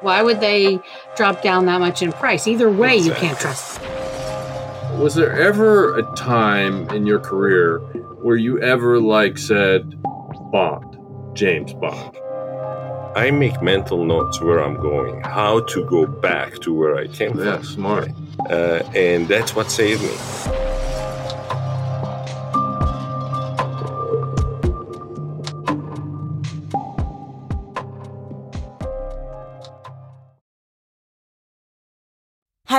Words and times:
Why 0.00 0.22
would 0.22 0.40
they 0.40 0.80
drop 1.16 1.42
down 1.42 1.66
that 1.66 1.78
much 1.80 2.02
in 2.02 2.12
price? 2.12 2.46
Either 2.46 2.70
way, 2.70 2.96
you 2.96 3.12
can't 3.12 3.38
trust 3.38 3.80
them. 3.80 5.00
Was 5.00 5.14
there 5.14 5.32
ever 5.40 5.98
a 5.98 6.02
time 6.16 6.88
in 6.90 7.06
your 7.06 7.20
career 7.20 7.78
where 8.22 8.36
you 8.36 8.60
ever 8.60 8.98
like 8.98 9.38
said 9.38 10.00
Bond, 10.52 10.98
James 11.36 11.72
Bond? 11.74 12.16
I 13.16 13.30
make 13.32 13.60
mental 13.60 14.04
notes 14.04 14.40
where 14.40 14.62
I'm 14.62 14.76
going, 14.76 15.20
how 15.22 15.60
to 15.60 15.84
go 15.86 16.06
back 16.06 16.58
to 16.60 16.72
where 16.72 16.96
I 16.96 17.06
came 17.08 17.36
Yeah, 17.38 17.56
from. 17.56 17.64
smart. 17.64 18.08
Uh, 18.48 18.82
and 18.94 19.26
that's 19.28 19.54
what 19.56 19.70
saved 19.70 20.02
me. 20.02 20.16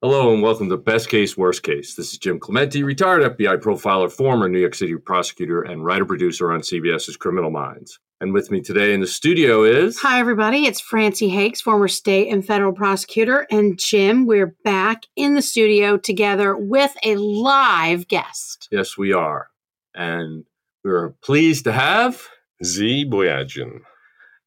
Hello 0.00 0.32
and 0.32 0.44
welcome 0.44 0.68
to 0.68 0.76
Best 0.76 1.08
Case, 1.08 1.36
Worst 1.36 1.64
Case. 1.64 1.96
This 1.96 2.12
is 2.12 2.18
Jim 2.18 2.38
Clemente, 2.38 2.84
retired 2.84 3.36
FBI 3.36 3.56
profiler, 3.56 4.08
former 4.08 4.48
New 4.48 4.60
York 4.60 4.76
City 4.76 4.94
prosecutor, 4.94 5.62
and 5.62 5.84
writer 5.84 6.04
producer 6.04 6.52
on 6.52 6.60
CBS's 6.60 7.16
Criminal 7.16 7.50
Minds. 7.50 7.98
And 8.20 8.32
with 8.32 8.52
me 8.52 8.60
today 8.60 8.94
in 8.94 9.00
the 9.00 9.08
studio 9.08 9.64
is. 9.64 9.98
Hi, 9.98 10.20
everybody. 10.20 10.66
It's 10.66 10.80
Francey 10.80 11.28
Hakes, 11.28 11.60
former 11.60 11.88
state 11.88 12.32
and 12.32 12.46
federal 12.46 12.72
prosecutor, 12.72 13.48
and 13.50 13.76
Jim. 13.76 14.24
We're 14.24 14.54
back 14.62 15.02
in 15.16 15.34
the 15.34 15.42
studio 15.42 15.96
together 15.96 16.56
with 16.56 16.96
a 17.04 17.16
live 17.16 18.06
guest. 18.06 18.68
Yes, 18.70 18.96
we 18.96 19.12
are. 19.12 19.48
And 19.96 20.44
we're 20.84 21.10
pleased 21.24 21.64
to 21.64 21.72
have. 21.72 22.22
Z 22.62 23.10
Boyadjian. 23.10 23.80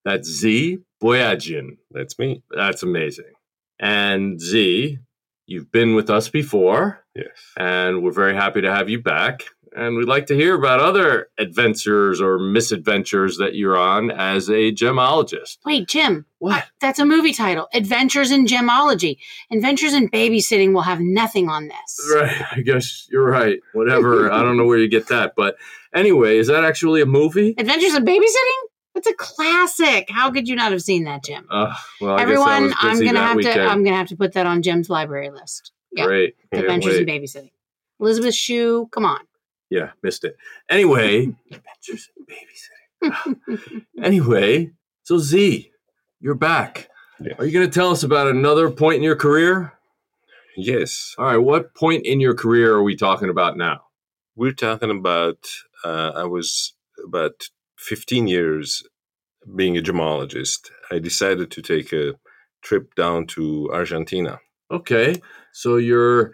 That's 0.06 0.30
Z 0.30 0.78
Boyadjian. 1.04 1.72
That's 1.92 2.18
me. 2.18 2.42
That's 2.52 2.84
amazing. 2.84 3.34
And 3.82 4.40
Z, 4.40 5.00
you've 5.48 5.72
been 5.72 5.96
with 5.96 6.10
us 6.10 6.30
before, 6.30 7.04
Yes. 7.16 7.28
and 7.58 8.04
we're 8.04 8.12
very 8.14 8.36
happy 8.36 8.62
to 8.62 8.72
have 8.74 8.90
you 8.90 9.02
back. 9.02 9.44
And 9.74 9.96
we'd 9.96 10.08
like 10.10 10.26
to 10.26 10.36
hear 10.36 10.54
about 10.56 10.82
other 10.82 11.30
adventures 11.38 12.20
or 12.20 12.38
misadventures 12.38 13.38
that 13.38 13.56
you're 13.56 13.78
on 13.78 14.12
as 14.12 14.50
a 14.50 14.74
gemologist. 14.74 15.60
Wait, 15.66 15.88
Jim. 15.88 16.26
What? 16.40 16.64
uh, 16.64 16.66
That's 16.82 17.00
a 17.00 17.06
movie 17.06 17.32
title 17.32 17.70
Adventures 17.74 18.32
in 18.32 18.46
Gemology. 18.48 19.18
Adventures 19.50 19.94
in 19.94 20.10
Babysitting 20.10 20.74
will 20.74 20.82
have 20.82 21.00
nothing 21.00 21.48
on 21.48 21.70
this. 21.70 22.12
Right. 22.14 22.42
I 22.52 22.62
guess 22.62 23.08
you're 23.10 23.24
right. 23.26 23.60
Whatever. 23.74 24.30
I 24.34 24.42
don't 24.42 24.58
know 24.58 24.66
where 24.66 24.78
you 24.78 24.90
get 24.90 25.08
that. 25.08 25.36
But 25.38 25.56
anyway, 25.96 26.38
is 26.38 26.48
that 26.48 26.66
actually 26.66 27.02
a 27.02 27.06
movie? 27.06 27.56
Adventures 27.58 27.94
in 27.96 28.04
Babysitting? 28.04 28.62
That's 28.94 29.08
a 29.08 29.14
classic. 29.14 30.10
How 30.10 30.32
could 30.32 30.48
you 30.48 30.56
not 30.56 30.72
have 30.72 30.82
seen 30.82 31.06
that, 31.06 31.24
Jim? 31.24 31.48
Uh, 31.50 31.74
well, 32.02 32.18
I 32.18 32.22
Everyone, 32.22 32.68
guess 32.70 32.78
I 32.82 32.90
was 32.90 33.00
I'm 33.00 33.06
gonna 33.06 33.20
that 33.20 33.28
have 33.28 33.38
weekend. 33.38 33.56
to. 33.56 33.66
I'm 33.66 33.84
gonna 33.84 33.96
have 33.96 34.08
to 34.10 34.16
put 34.18 34.34
that 34.34 34.46
on 34.46 34.62
Jim's 34.62 34.90
library 34.90 35.30
list. 35.30 35.72
Yeah, 35.94 36.06
Great. 36.06 36.36
Can't 36.54 36.66
Adventures 36.66 36.98
in. 36.98 37.06
Babysitting. 37.06 37.52
Elizabeth 38.00 38.36
Shue, 38.36 38.88
come 38.92 39.06
on. 39.06 39.20
Yeah, 39.70 39.92
missed 40.04 40.24
it. 40.26 40.36
Anyway, 40.70 41.34
Adventures 41.52 42.10
in 42.18 42.26
Babysitting. 43.12 43.86
anyway, 44.04 44.72
so 45.04 45.18
Z, 45.18 45.72
you're 46.20 46.36
back. 46.36 46.90
Yeah. 47.20 47.34
Are 47.38 47.46
you 47.46 47.52
going 47.52 47.70
to 47.70 47.74
tell 47.74 47.92
us 47.92 48.04
about 48.04 48.28
another 48.28 48.70
point 48.72 48.98
in 48.98 49.04
your 49.04 49.16
career? 49.16 49.74
Yes. 50.58 51.14
All 51.18 51.26
right, 51.26 51.38
what 51.38 51.74
point 51.76 52.06
in 52.06 52.20
your 52.20 52.34
career 52.34 52.74
are 52.74 52.84
we 52.84 52.96
talking 52.96 53.30
about 53.30 53.58
now? 53.58 53.82
We're 54.36 54.54
talking 54.54 54.90
about, 54.92 55.38
uh, 55.86 56.12
I 56.16 56.24
was 56.26 56.74
about 57.06 57.44
15 57.82 58.28
years 58.28 58.84
being 59.56 59.78
a 59.78 59.82
gemologist. 59.82 60.70
I 60.92 61.00
decided 61.00 61.52
to 61.52 61.62
take 61.62 61.92
a 61.94 62.14
trip 62.62 62.94
down 62.96 63.26
to 63.28 63.70
Argentina. 63.74 64.40
Okay, 64.70 65.20
so 65.52 65.78
you're 65.78 66.32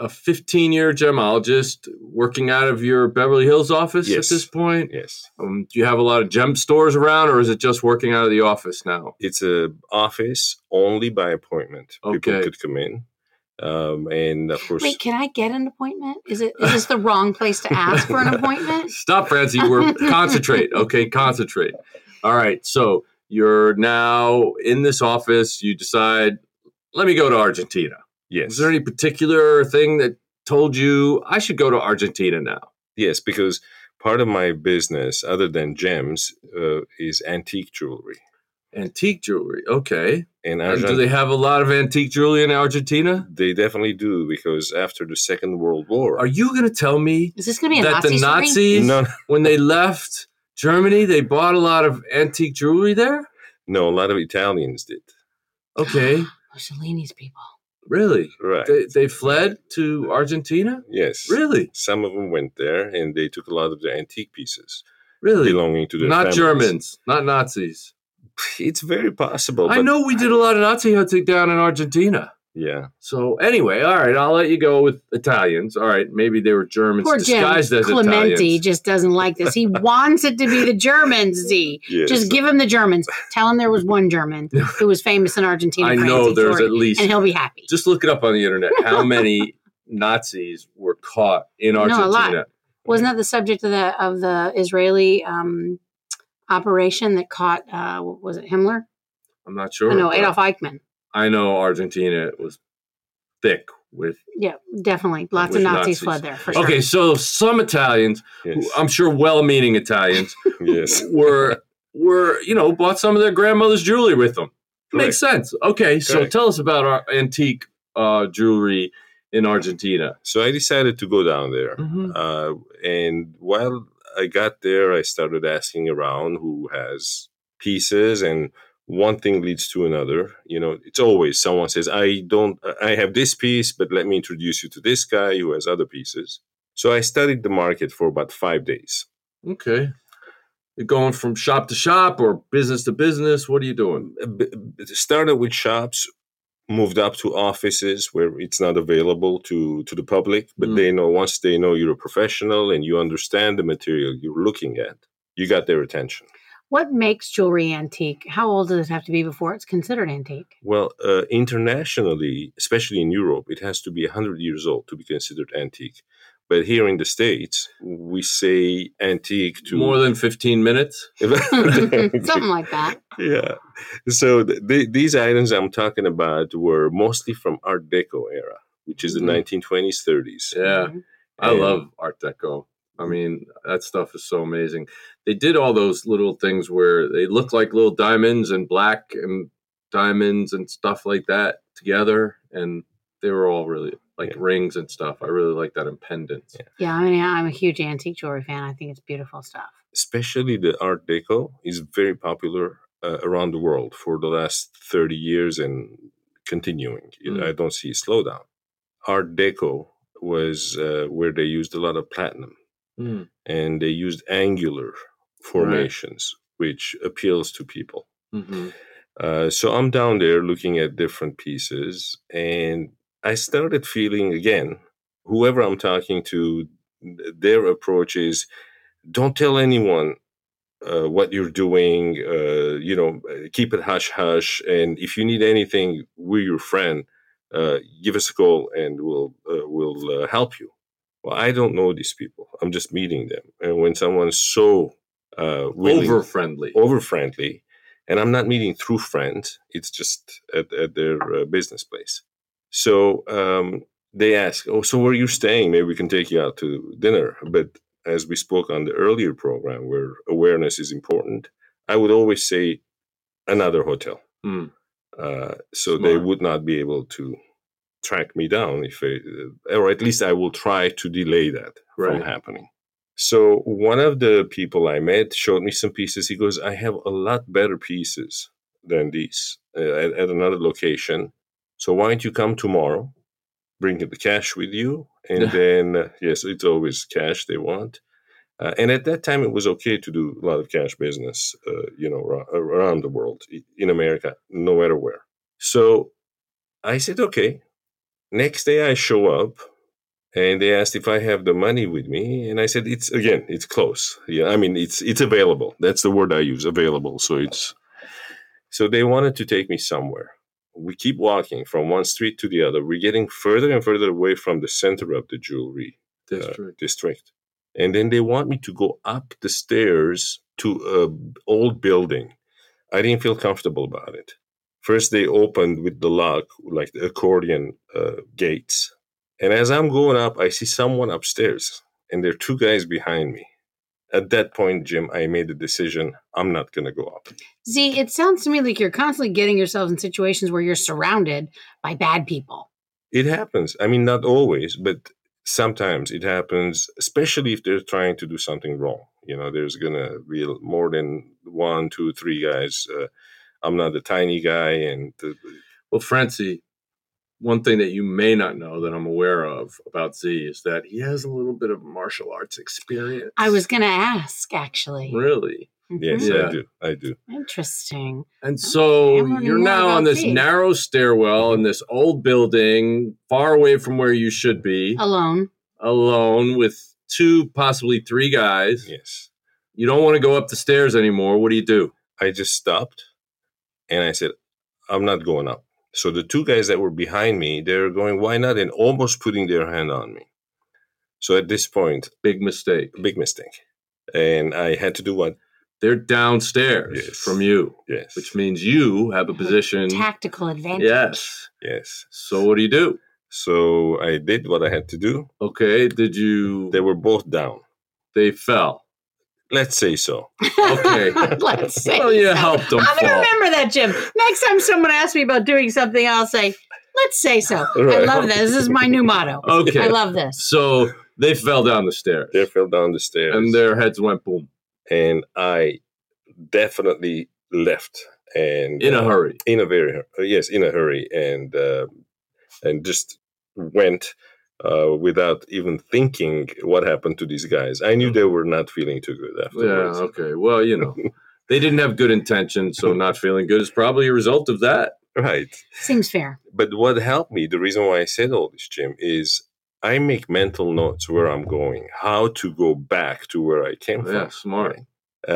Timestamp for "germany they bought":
50.56-51.54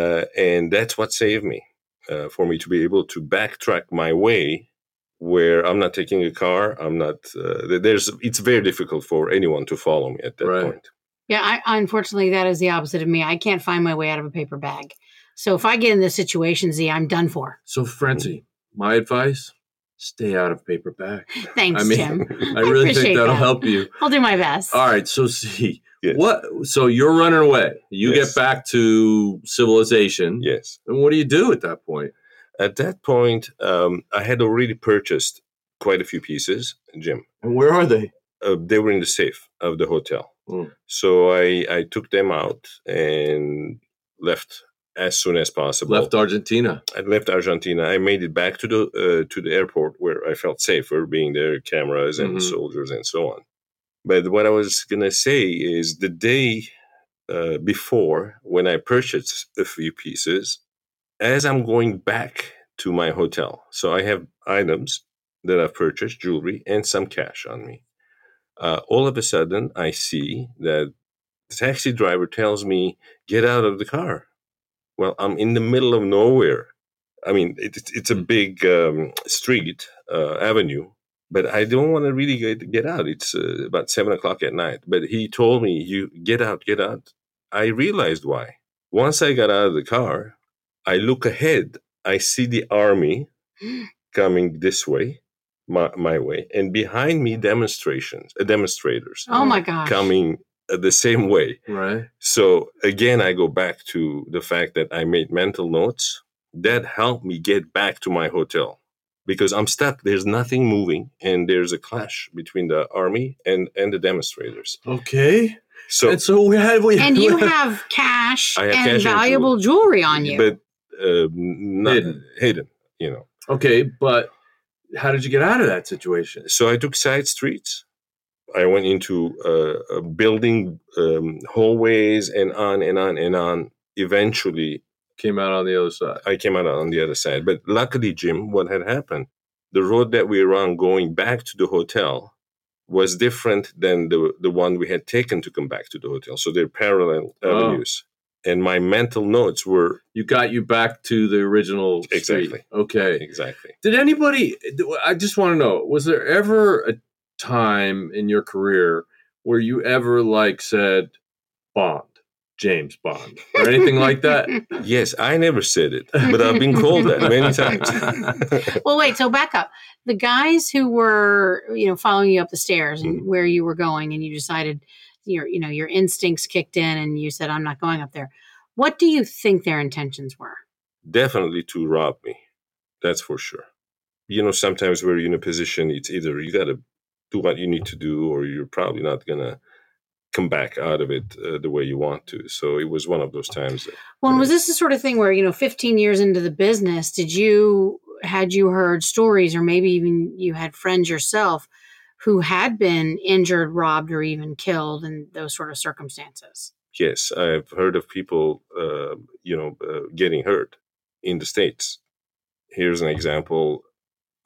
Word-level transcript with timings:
Uh, 0.00 0.24
and 0.36 0.72
that's 0.72 0.98
what 0.98 1.12
saved 1.12 1.44
me, 1.44 1.62
uh, 2.10 2.28
for 2.28 2.44
me 2.46 2.58
to 2.58 2.68
be 2.68 2.82
able 2.82 3.04
to 3.06 3.20
backtrack 3.22 3.82
my 3.90 4.12
way 4.12 4.68
where 5.22 5.64
I'm 5.64 5.78
not 5.78 5.94
taking 5.94 6.24
a 6.24 6.32
car. 6.32 6.76
I'm 6.82 6.98
not, 6.98 7.14
uh, 7.38 7.78
there's, 7.80 8.10
it's 8.22 8.40
very 8.40 8.60
difficult 8.60 9.04
for 9.04 9.30
anyone 9.30 9.64
to 9.66 9.76
follow 9.76 10.10
me 10.10 10.18
at 10.24 10.36
that 10.38 10.46
Right. 10.46 10.64
point. 10.64 10.88
Yeah, 11.28 11.40
I, 11.42 11.78
unfortunately, 11.78 12.30
that 12.30 12.48
is 12.48 12.58
the 12.58 12.70
opposite 12.70 13.02
of 13.02 13.08
me. 13.08 13.22
I 13.22 13.36
can't 13.36 13.62
find 13.62 13.84
my 13.84 13.94
way 13.94 14.10
out 14.10 14.18
of 14.18 14.26
a 14.26 14.30
paper 14.30 14.56
bag. 14.56 14.92
So 15.36 15.54
if 15.54 15.64
I 15.64 15.76
get 15.76 15.92
in 15.92 16.00
this 16.00 16.16
situation, 16.16 16.72
Z, 16.72 16.90
I'm 16.90 17.06
done 17.06 17.28
for. 17.28 17.60
So, 17.64 17.84
Frenzy, 17.84 18.44
my 18.74 18.94
advice: 18.94 19.52
stay 19.96 20.36
out 20.36 20.50
of 20.50 20.66
paper 20.66 20.90
bag. 20.90 21.22
Thanks, 21.54 21.80
I 21.80 21.84
mean, 21.84 21.98
Jim. 21.98 22.26
I 22.56 22.60
really 22.60 22.80
appreciate 22.90 23.02
think 23.02 23.16
that'll 23.16 23.34
that. 23.34 23.38
help 23.48 23.64
you. 23.64 23.86
I'll 24.00 24.10
do 24.10 24.20
my 24.20 24.36
best. 24.36 24.74
All 24.74 24.86
right, 24.88 25.06
so 25.06 25.28
see 25.28 25.82
Yes. 26.02 26.16
what? 26.16 26.42
So 26.64 26.86
you're 26.88 27.14
running 27.16 27.38
away. 27.38 27.74
You 27.90 28.12
Yes. 28.12 28.34
get 28.34 28.42
back 28.42 28.66
to 28.70 29.40
civilization, 29.44 30.42
Yes. 30.42 30.80
and 30.88 31.00
what 31.00 31.10
do 31.12 31.16
you 31.16 31.24
do 31.24 31.52
at 31.52 31.60
that 31.60 31.86
point? 31.86 32.10
At 32.62 32.76
that 32.76 33.02
point, 33.02 33.50
um, 33.60 34.04
I 34.12 34.22
had 34.22 34.40
already 34.40 34.74
purchased 34.74 35.42
quite 35.80 36.00
a 36.00 36.04
few 36.04 36.20
pieces, 36.20 36.76
Jim. 37.04 37.24
And 37.42 37.56
where 37.56 37.72
are 37.72 37.86
they? 37.86 38.12
Uh, 38.44 38.56
they 38.70 38.78
were 38.78 38.92
in 38.92 39.00
the 39.00 39.06
safe 39.20 39.48
of 39.60 39.78
the 39.78 39.86
hotel. 39.86 40.24
Mm. 40.48 40.70
So 40.86 41.32
I, 41.32 41.66
I 41.78 41.80
took 41.90 42.10
them 42.10 42.30
out 42.30 42.68
and 42.86 43.80
left 44.20 44.62
as 44.96 45.18
soon 45.18 45.36
as 45.36 45.50
possible. 45.50 45.92
Left 45.98 46.14
Argentina. 46.14 46.82
I 46.96 47.00
left 47.00 47.28
Argentina. 47.28 47.82
I 47.84 47.98
made 47.98 48.22
it 48.22 48.34
back 48.34 48.58
to 48.58 48.68
the 48.68 48.80
uh, 49.04 49.24
to 49.32 49.40
the 49.40 49.52
airport 49.52 49.94
where 49.98 50.20
I 50.30 50.34
felt 50.34 50.60
safer, 50.60 51.06
being 51.06 51.32
there, 51.32 51.60
cameras 51.60 52.18
and 52.18 52.36
Mhm. 52.36 52.42
soldiers 52.42 52.90
and 52.90 53.04
so 53.06 53.20
on. 53.32 53.40
But 54.04 54.28
what 54.28 54.46
I 54.46 54.50
was 54.50 54.84
gonna 54.90 55.10
say 55.28 55.42
is 55.50 55.98
the 55.98 56.08
day 56.32 56.48
uh, 57.28 57.58
before 57.58 58.22
when 58.42 58.66
I 58.66 58.76
purchased 58.76 59.46
a 59.58 59.64
few 59.64 59.92
pieces, 60.04 60.58
as 61.22 61.46
I'm 61.46 61.64
going 61.64 61.98
back 61.98 62.52
to 62.78 62.92
my 62.92 63.10
hotel, 63.10 63.64
so 63.70 63.94
I 63.94 64.02
have 64.02 64.26
items 64.46 65.04
that 65.44 65.60
I've 65.60 65.74
purchased, 65.74 66.20
jewelry 66.20 66.62
and 66.66 66.86
some 66.86 67.06
cash 67.06 67.46
on 67.48 67.66
me. 67.66 67.84
Uh, 68.60 68.80
all 68.88 69.06
of 69.06 69.16
a 69.18 69.22
sudden, 69.22 69.70
I 69.76 69.90
see 69.92 70.48
that 70.60 70.92
the 71.50 71.56
taxi 71.56 71.92
driver 71.92 72.26
tells 72.26 72.64
me, 72.64 72.98
"Get 73.28 73.44
out 73.44 73.64
of 73.64 73.78
the 73.78 73.84
car." 73.84 74.26
Well, 74.98 75.14
I'm 75.18 75.38
in 75.38 75.54
the 75.54 75.60
middle 75.60 75.94
of 75.94 76.02
nowhere. 76.02 76.68
I 77.26 77.32
mean, 77.32 77.50
it, 77.58 77.76
it's- 77.78 77.92
it's 77.98 78.10
a 78.10 78.16
big 78.16 78.64
um, 78.66 79.12
street 79.26 79.88
uh, 80.12 80.36
avenue, 80.50 80.90
but 81.30 81.46
I 81.46 81.64
don't 81.64 81.92
want 81.92 82.04
to 82.06 82.12
really 82.14 82.36
get, 82.38 82.70
get 82.70 82.86
out. 82.86 83.08
It's 83.08 83.34
uh, 83.34 83.64
about 83.66 83.90
seven 83.90 84.12
o'clock 84.12 84.42
at 84.42 84.54
night. 84.54 84.80
But 84.86 85.04
he 85.04 85.28
told 85.28 85.62
me, 85.62 85.72
"You 85.82 86.10
get 86.24 86.40
out, 86.42 86.64
get 86.64 86.80
out." 86.80 87.12
I 87.52 87.66
realized 87.66 88.24
why. 88.24 88.56
Once 88.90 89.22
I 89.22 89.32
got 89.34 89.50
out 89.50 89.68
of 89.68 89.74
the 89.74 89.84
car, 89.84 90.36
I 90.86 90.96
look 90.96 91.26
ahead. 91.26 91.78
I 92.04 92.18
see 92.18 92.46
the 92.46 92.64
army 92.70 93.28
coming 94.14 94.60
this 94.60 94.86
way, 94.86 95.20
my, 95.68 95.90
my 95.96 96.18
way, 96.18 96.46
and 96.54 96.72
behind 96.72 97.22
me, 97.22 97.36
demonstrations, 97.36 98.32
uh, 98.40 98.44
demonstrators 98.44 99.26
oh 99.28 99.44
my 99.44 99.60
gosh. 99.60 99.88
coming 99.88 100.38
uh, 100.72 100.76
the 100.76 100.92
same 100.92 101.28
way. 101.28 101.60
Right. 101.68 102.06
So 102.18 102.70
again, 102.82 103.20
I 103.20 103.32
go 103.32 103.48
back 103.48 103.84
to 103.86 104.26
the 104.30 104.40
fact 104.40 104.74
that 104.74 104.88
I 104.92 105.04
made 105.04 105.30
mental 105.30 105.70
notes 105.70 106.22
that 106.54 106.84
helped 106.84 107.24
me 107.24 107.38
get 107.38 107.72
back 107.72 108.00
to 108.00 108.10
my 108.10 108.28
hotel 108.28 108.80
because 109.26 109.52
I'm 109.52 109.66
stuck. 109.66 110.02
There's 110.02 110.26
nothing 110.26 110.66
moving, 110.66 111.10
and 111.20 111.48
there's 111.48 111.72
a 111.72 111.78
clash 111.78 112.30
between 112.34 112.68
the 112.68 112.88
army 112.92 113.38
and 113.46 113.70
and 113.76 113.92
the 113.92 113.98
demonstrators. 113.98 114.78
Okay. 114.86 115.56
So, 115.88 116.10
and 116.10 116.22
so 116.22 116.42
we 116.42 116.56
had 116.56 116.82
we 116.82 116.98
and 116.98 117.18
you 117.18 117.36
have 117.36 117.82
cash 117.88 118.56
I 118.56 118.66
have 118.66 118.74
and 118.74 118.84
cash 118.84 118.92
and 118.94 119.02
valuable 119.02 119.58
jewelry 119.58 120.02
on 120.02 120.24
you. 120.24 120.38
but 120.38 120.58
uh, 121.00 121.28
not 121.32 121.94
Hidden. 121.94 122.24
hidden. 122.38 122.66
you 122.98 123.10
know. 123.10 123.26
okay, 123.48 123.82
but 123.82 124.30
how 124.96 125.12
did 125.12 125.24
you 125.24 125.30
get 125.30 125.42
out 125.42 125.60
of 125.60 125.66
that 125.68 125.86
situation? 125.86 126.48
So 126.48 126.68
I 126.68 126.76
took 126.76 126.94
side 126.96 127.28
streets. 127.28 127.84
I 128.54 128.66
went 128.66 128.84
into 128.86 129.34
uh, 129.44 130.00
building 130.02 130.78
um, 130.98 131.38
hallways 131.48 132.28
and 132.28 132.52
on 132.52 132.82
and 132.82 132.98
on 132.98 133.16
and 133.18 133.34
on. 133.36 133.70
Eventually, 133.96 134.82
Came 135.18 135.38
out 135.38 135.52
on 135.52 135.66
the 135.66 135.78
other 135.80 135.90
side. 135.90 136.18
I 136.26 136.36
came 136.36 136.56
out 136.56 136.66
on 136.66 136.90
the 136.90 137.00
other 137.02 137.14
side. 137.14 137.44
But 137.46 137.60
luckily, 137.68 138.12
Jim, 138.12 138.50
what 138.50 138.68
had 138.70 138.82
happened, 138.88 139.26
the 139.70 139.82
road 139.82 140.10
that 140.12 140.28
we 140.28 140.42
were 140.44 140.54
on 140.54 140.76
going 140.76 141.14
back 141.14 141.44
to 141.44 141.56
the 141.56 141.66
hotel 141.66 142.34
was 142.88 143.16
different 143.16 143.72
than 143.78 144.08
the, 144.08 144.32
the 144.40 144.50
one 144.50 144.78
we 144.78 144.88
had 144.88 145.06
taken 145.06 145.40
to 145.42 145.50
come 145.50 145.68
back 145.68 145.88
to 145.90 145.98
the 145.98 146.08
hotel. 146.08 146.36
So 146.36 146.50
they're 146.50 146.66
parallel 146.68 147.36
Oh. 147.42 147.56
avenues. 147.56 148.04
And 148.44 148.62
my 148.62 148.78
mental 148.80 149.24
notes 149.24 149.64
were 149.64 150.02
You 150.14 150.24
got 150.24 150.50
you 150.50 150.62
back 150.64 151.02
to 151.04 151.28
the 151.28 151.38
original 151.38 152.02
street. 152.02 152.18
Exactly. 152.18 152.64
Okay. 152.72 153.16
exactly. 153.20 153.70
Did 153.82 153.94
anybody? 153.94 154.56
I 155.06 155.14
just 155.14 155.36
want 155.36 155.52
to 155.52 155.56
know: 155.56 155.84
Was 155.84 156.04
there 156.04 156.26
ever 156.26 156.80
a 156.82 156.94
time 157.38 158.10
in 158.14 158.28
your 158.28 158.42
career 158.42 159.04
where 159.44 159.58
you 159.60 159.82
ever 159.84 160.22
like 160.22 160.60
said 160.60 161.10
Bond, 161.74 162.02
James 162.58 162.96
Bond, 163.02 163.38
or 163.54 163.68
anything 163.68 163.96
like 163.96 164.22
that? 164.22 164.48
Yes, 164.84 165.14
I 165.18 165.36
never 165.36 165.62
said 165.62 165.92
it, 165.92 166.10
but 166.12 166.40
I've 166.42 166.58
been 166.58 166.74
called 166.74 167.06
that 167.06 167.20
many 167.20 167.52
times. 167.54 168.78
well, 168.84 168.98
wait. 168.98 169.16
So 169.16 169.30
back 169.30 169.54
up. 169.54 169.70
The 170.06 170.14
guys 170.14 170.68
who 170.68 170.88
were, 170.88 171.62
you 171.72 171.86
know, 171.86 171.94
following 171.94 172.32
you 172.32 172.42
up 172.42 172.50
the 172.50 172.56
stairs 172.56 173.02
and 173.02 173.20
Mhm. 173.20 173.24
where 173.26 173.46
you 173.46 173.64
were 173.64 173.76
going, 173.76 174.12
and 174.12 174.24
you 174.24 174.34
decided 174.34 174.80
your, 175.24 175.46
you 175.46 175.60
know, 175.60 175.68
your 175.68 175.88
instincts 175.88 176.46
kicked 176.46 176.76
in, 176.76 176.98
and 176.98 177.18
you 177.18 177.30
said, 177.30 177.50
"I'm 177.50 177.64
not 177.64 177.80
going 177.80 178.00
up 178.00 178.12
there." 178.12 178.30
What 178.74 178.98
do 178.98 179.06
you 179.06 179.24
think 179.24 179.64
their 179.64 179.80
intentions 179.80 180.38
were? 180.38 180.56
Definitely 181.08 181.62
to 181.64 181.86
rob 181.86 182.16
me. 182.24 182.38
That's 183.02 183.20
for 183.20 183.36
sure. 183.36 183.64
You 184.28 184.42
know, 184.42 184.50
sometimes 184.50 185.02
we're 185.02 185.18
in 185.18 185.34
a 185.34 185.38
position, 185.38 185.90
it's 185.90 186.10
either 186.10 186.40
you 186.40 186.52
got 186.52 186.64
to 186.64 186.80
do 187.30 187.40
what 187.40 187.58
you 187.58 187.66
need 187.66 187.84
to 187.86 187.96
do, 187.96 188.30
or 188.32 188.44
you're 188.44 188.66
probably 188.66 189.02
not 189.02 189.26
going 189.26 189.40
to 189.40 189.58
come 190.32 190.48
back 190.48 190.78
out 190.78 191.00
of 191.00 191.10
it 191.10 191.36
uh, 191.44 191.58
the 191.58 191.70
way 191.70 191.82
you 191.82 191.98
want 191.98 192.26
to. 192.26 192.48
So 192.48 192.78
it 192.78 192.88
was 192.88 193.06
one 193.06 193.20
of 193.20 193.32
those 193.32 193.48
times. 193.48 193.84
That, 193.84 193.94
Well, 194.20 194.32
and 194.32 194.40
was 194.40 194.48
this 194.48 194.66
the 194.66 194.72
sort 194.72 194.92
of 194.92 195.02
thing 195.02 195.18
where, 195.18 195.32
you 195.32 195.44
know, 195.44 195.52
15 195.52 195.98
years 195.98 196.20
into 196.20 196.40
the 196.40 196.50
business, 196.50 197.12
did 197.12 197.32
you, 197.34 198.00
had 198.22 198.54
you 198.54 198.68
heard 198.68 199.02
stories 199.02 199.54
or 199.54 199.62
maybe 199.62 199.90
even 199.90 200.38
you 200.38 200.54
had 200.54 200.74
friends 200.74 201.10
yourself 201.10 201.68
who 202.24 202.40
had 202.40 202.78
been 202.78 203.18
injured, 203.18 203.70
robbed, 203.70 204.10
or 204.10 204.22
even 204.22 204.56
killed 204.56 205.04
in 205.04 205.28
those 205.32 205.54
sort 205.54 205.70
of 205.70 205.78
circumstances? 205.78 206.72
yes, 206.98 207.32
I've 207.32 207.70
heard 207.70 207.96
of 207.96 208.08
people, 208.08 208.62
uh, 208.78 209.16
you 209.42 209.56
know, 209.56 209.76
uh, 209.86 210.08
getting 210.14 210.44
hurt 210.44 210.76
in 211.22 211.38
the 211.38 211.46
States. 211.46 211.98
Here's 212.70 213.00
an 213.00 213.08
example. 213.08 213.82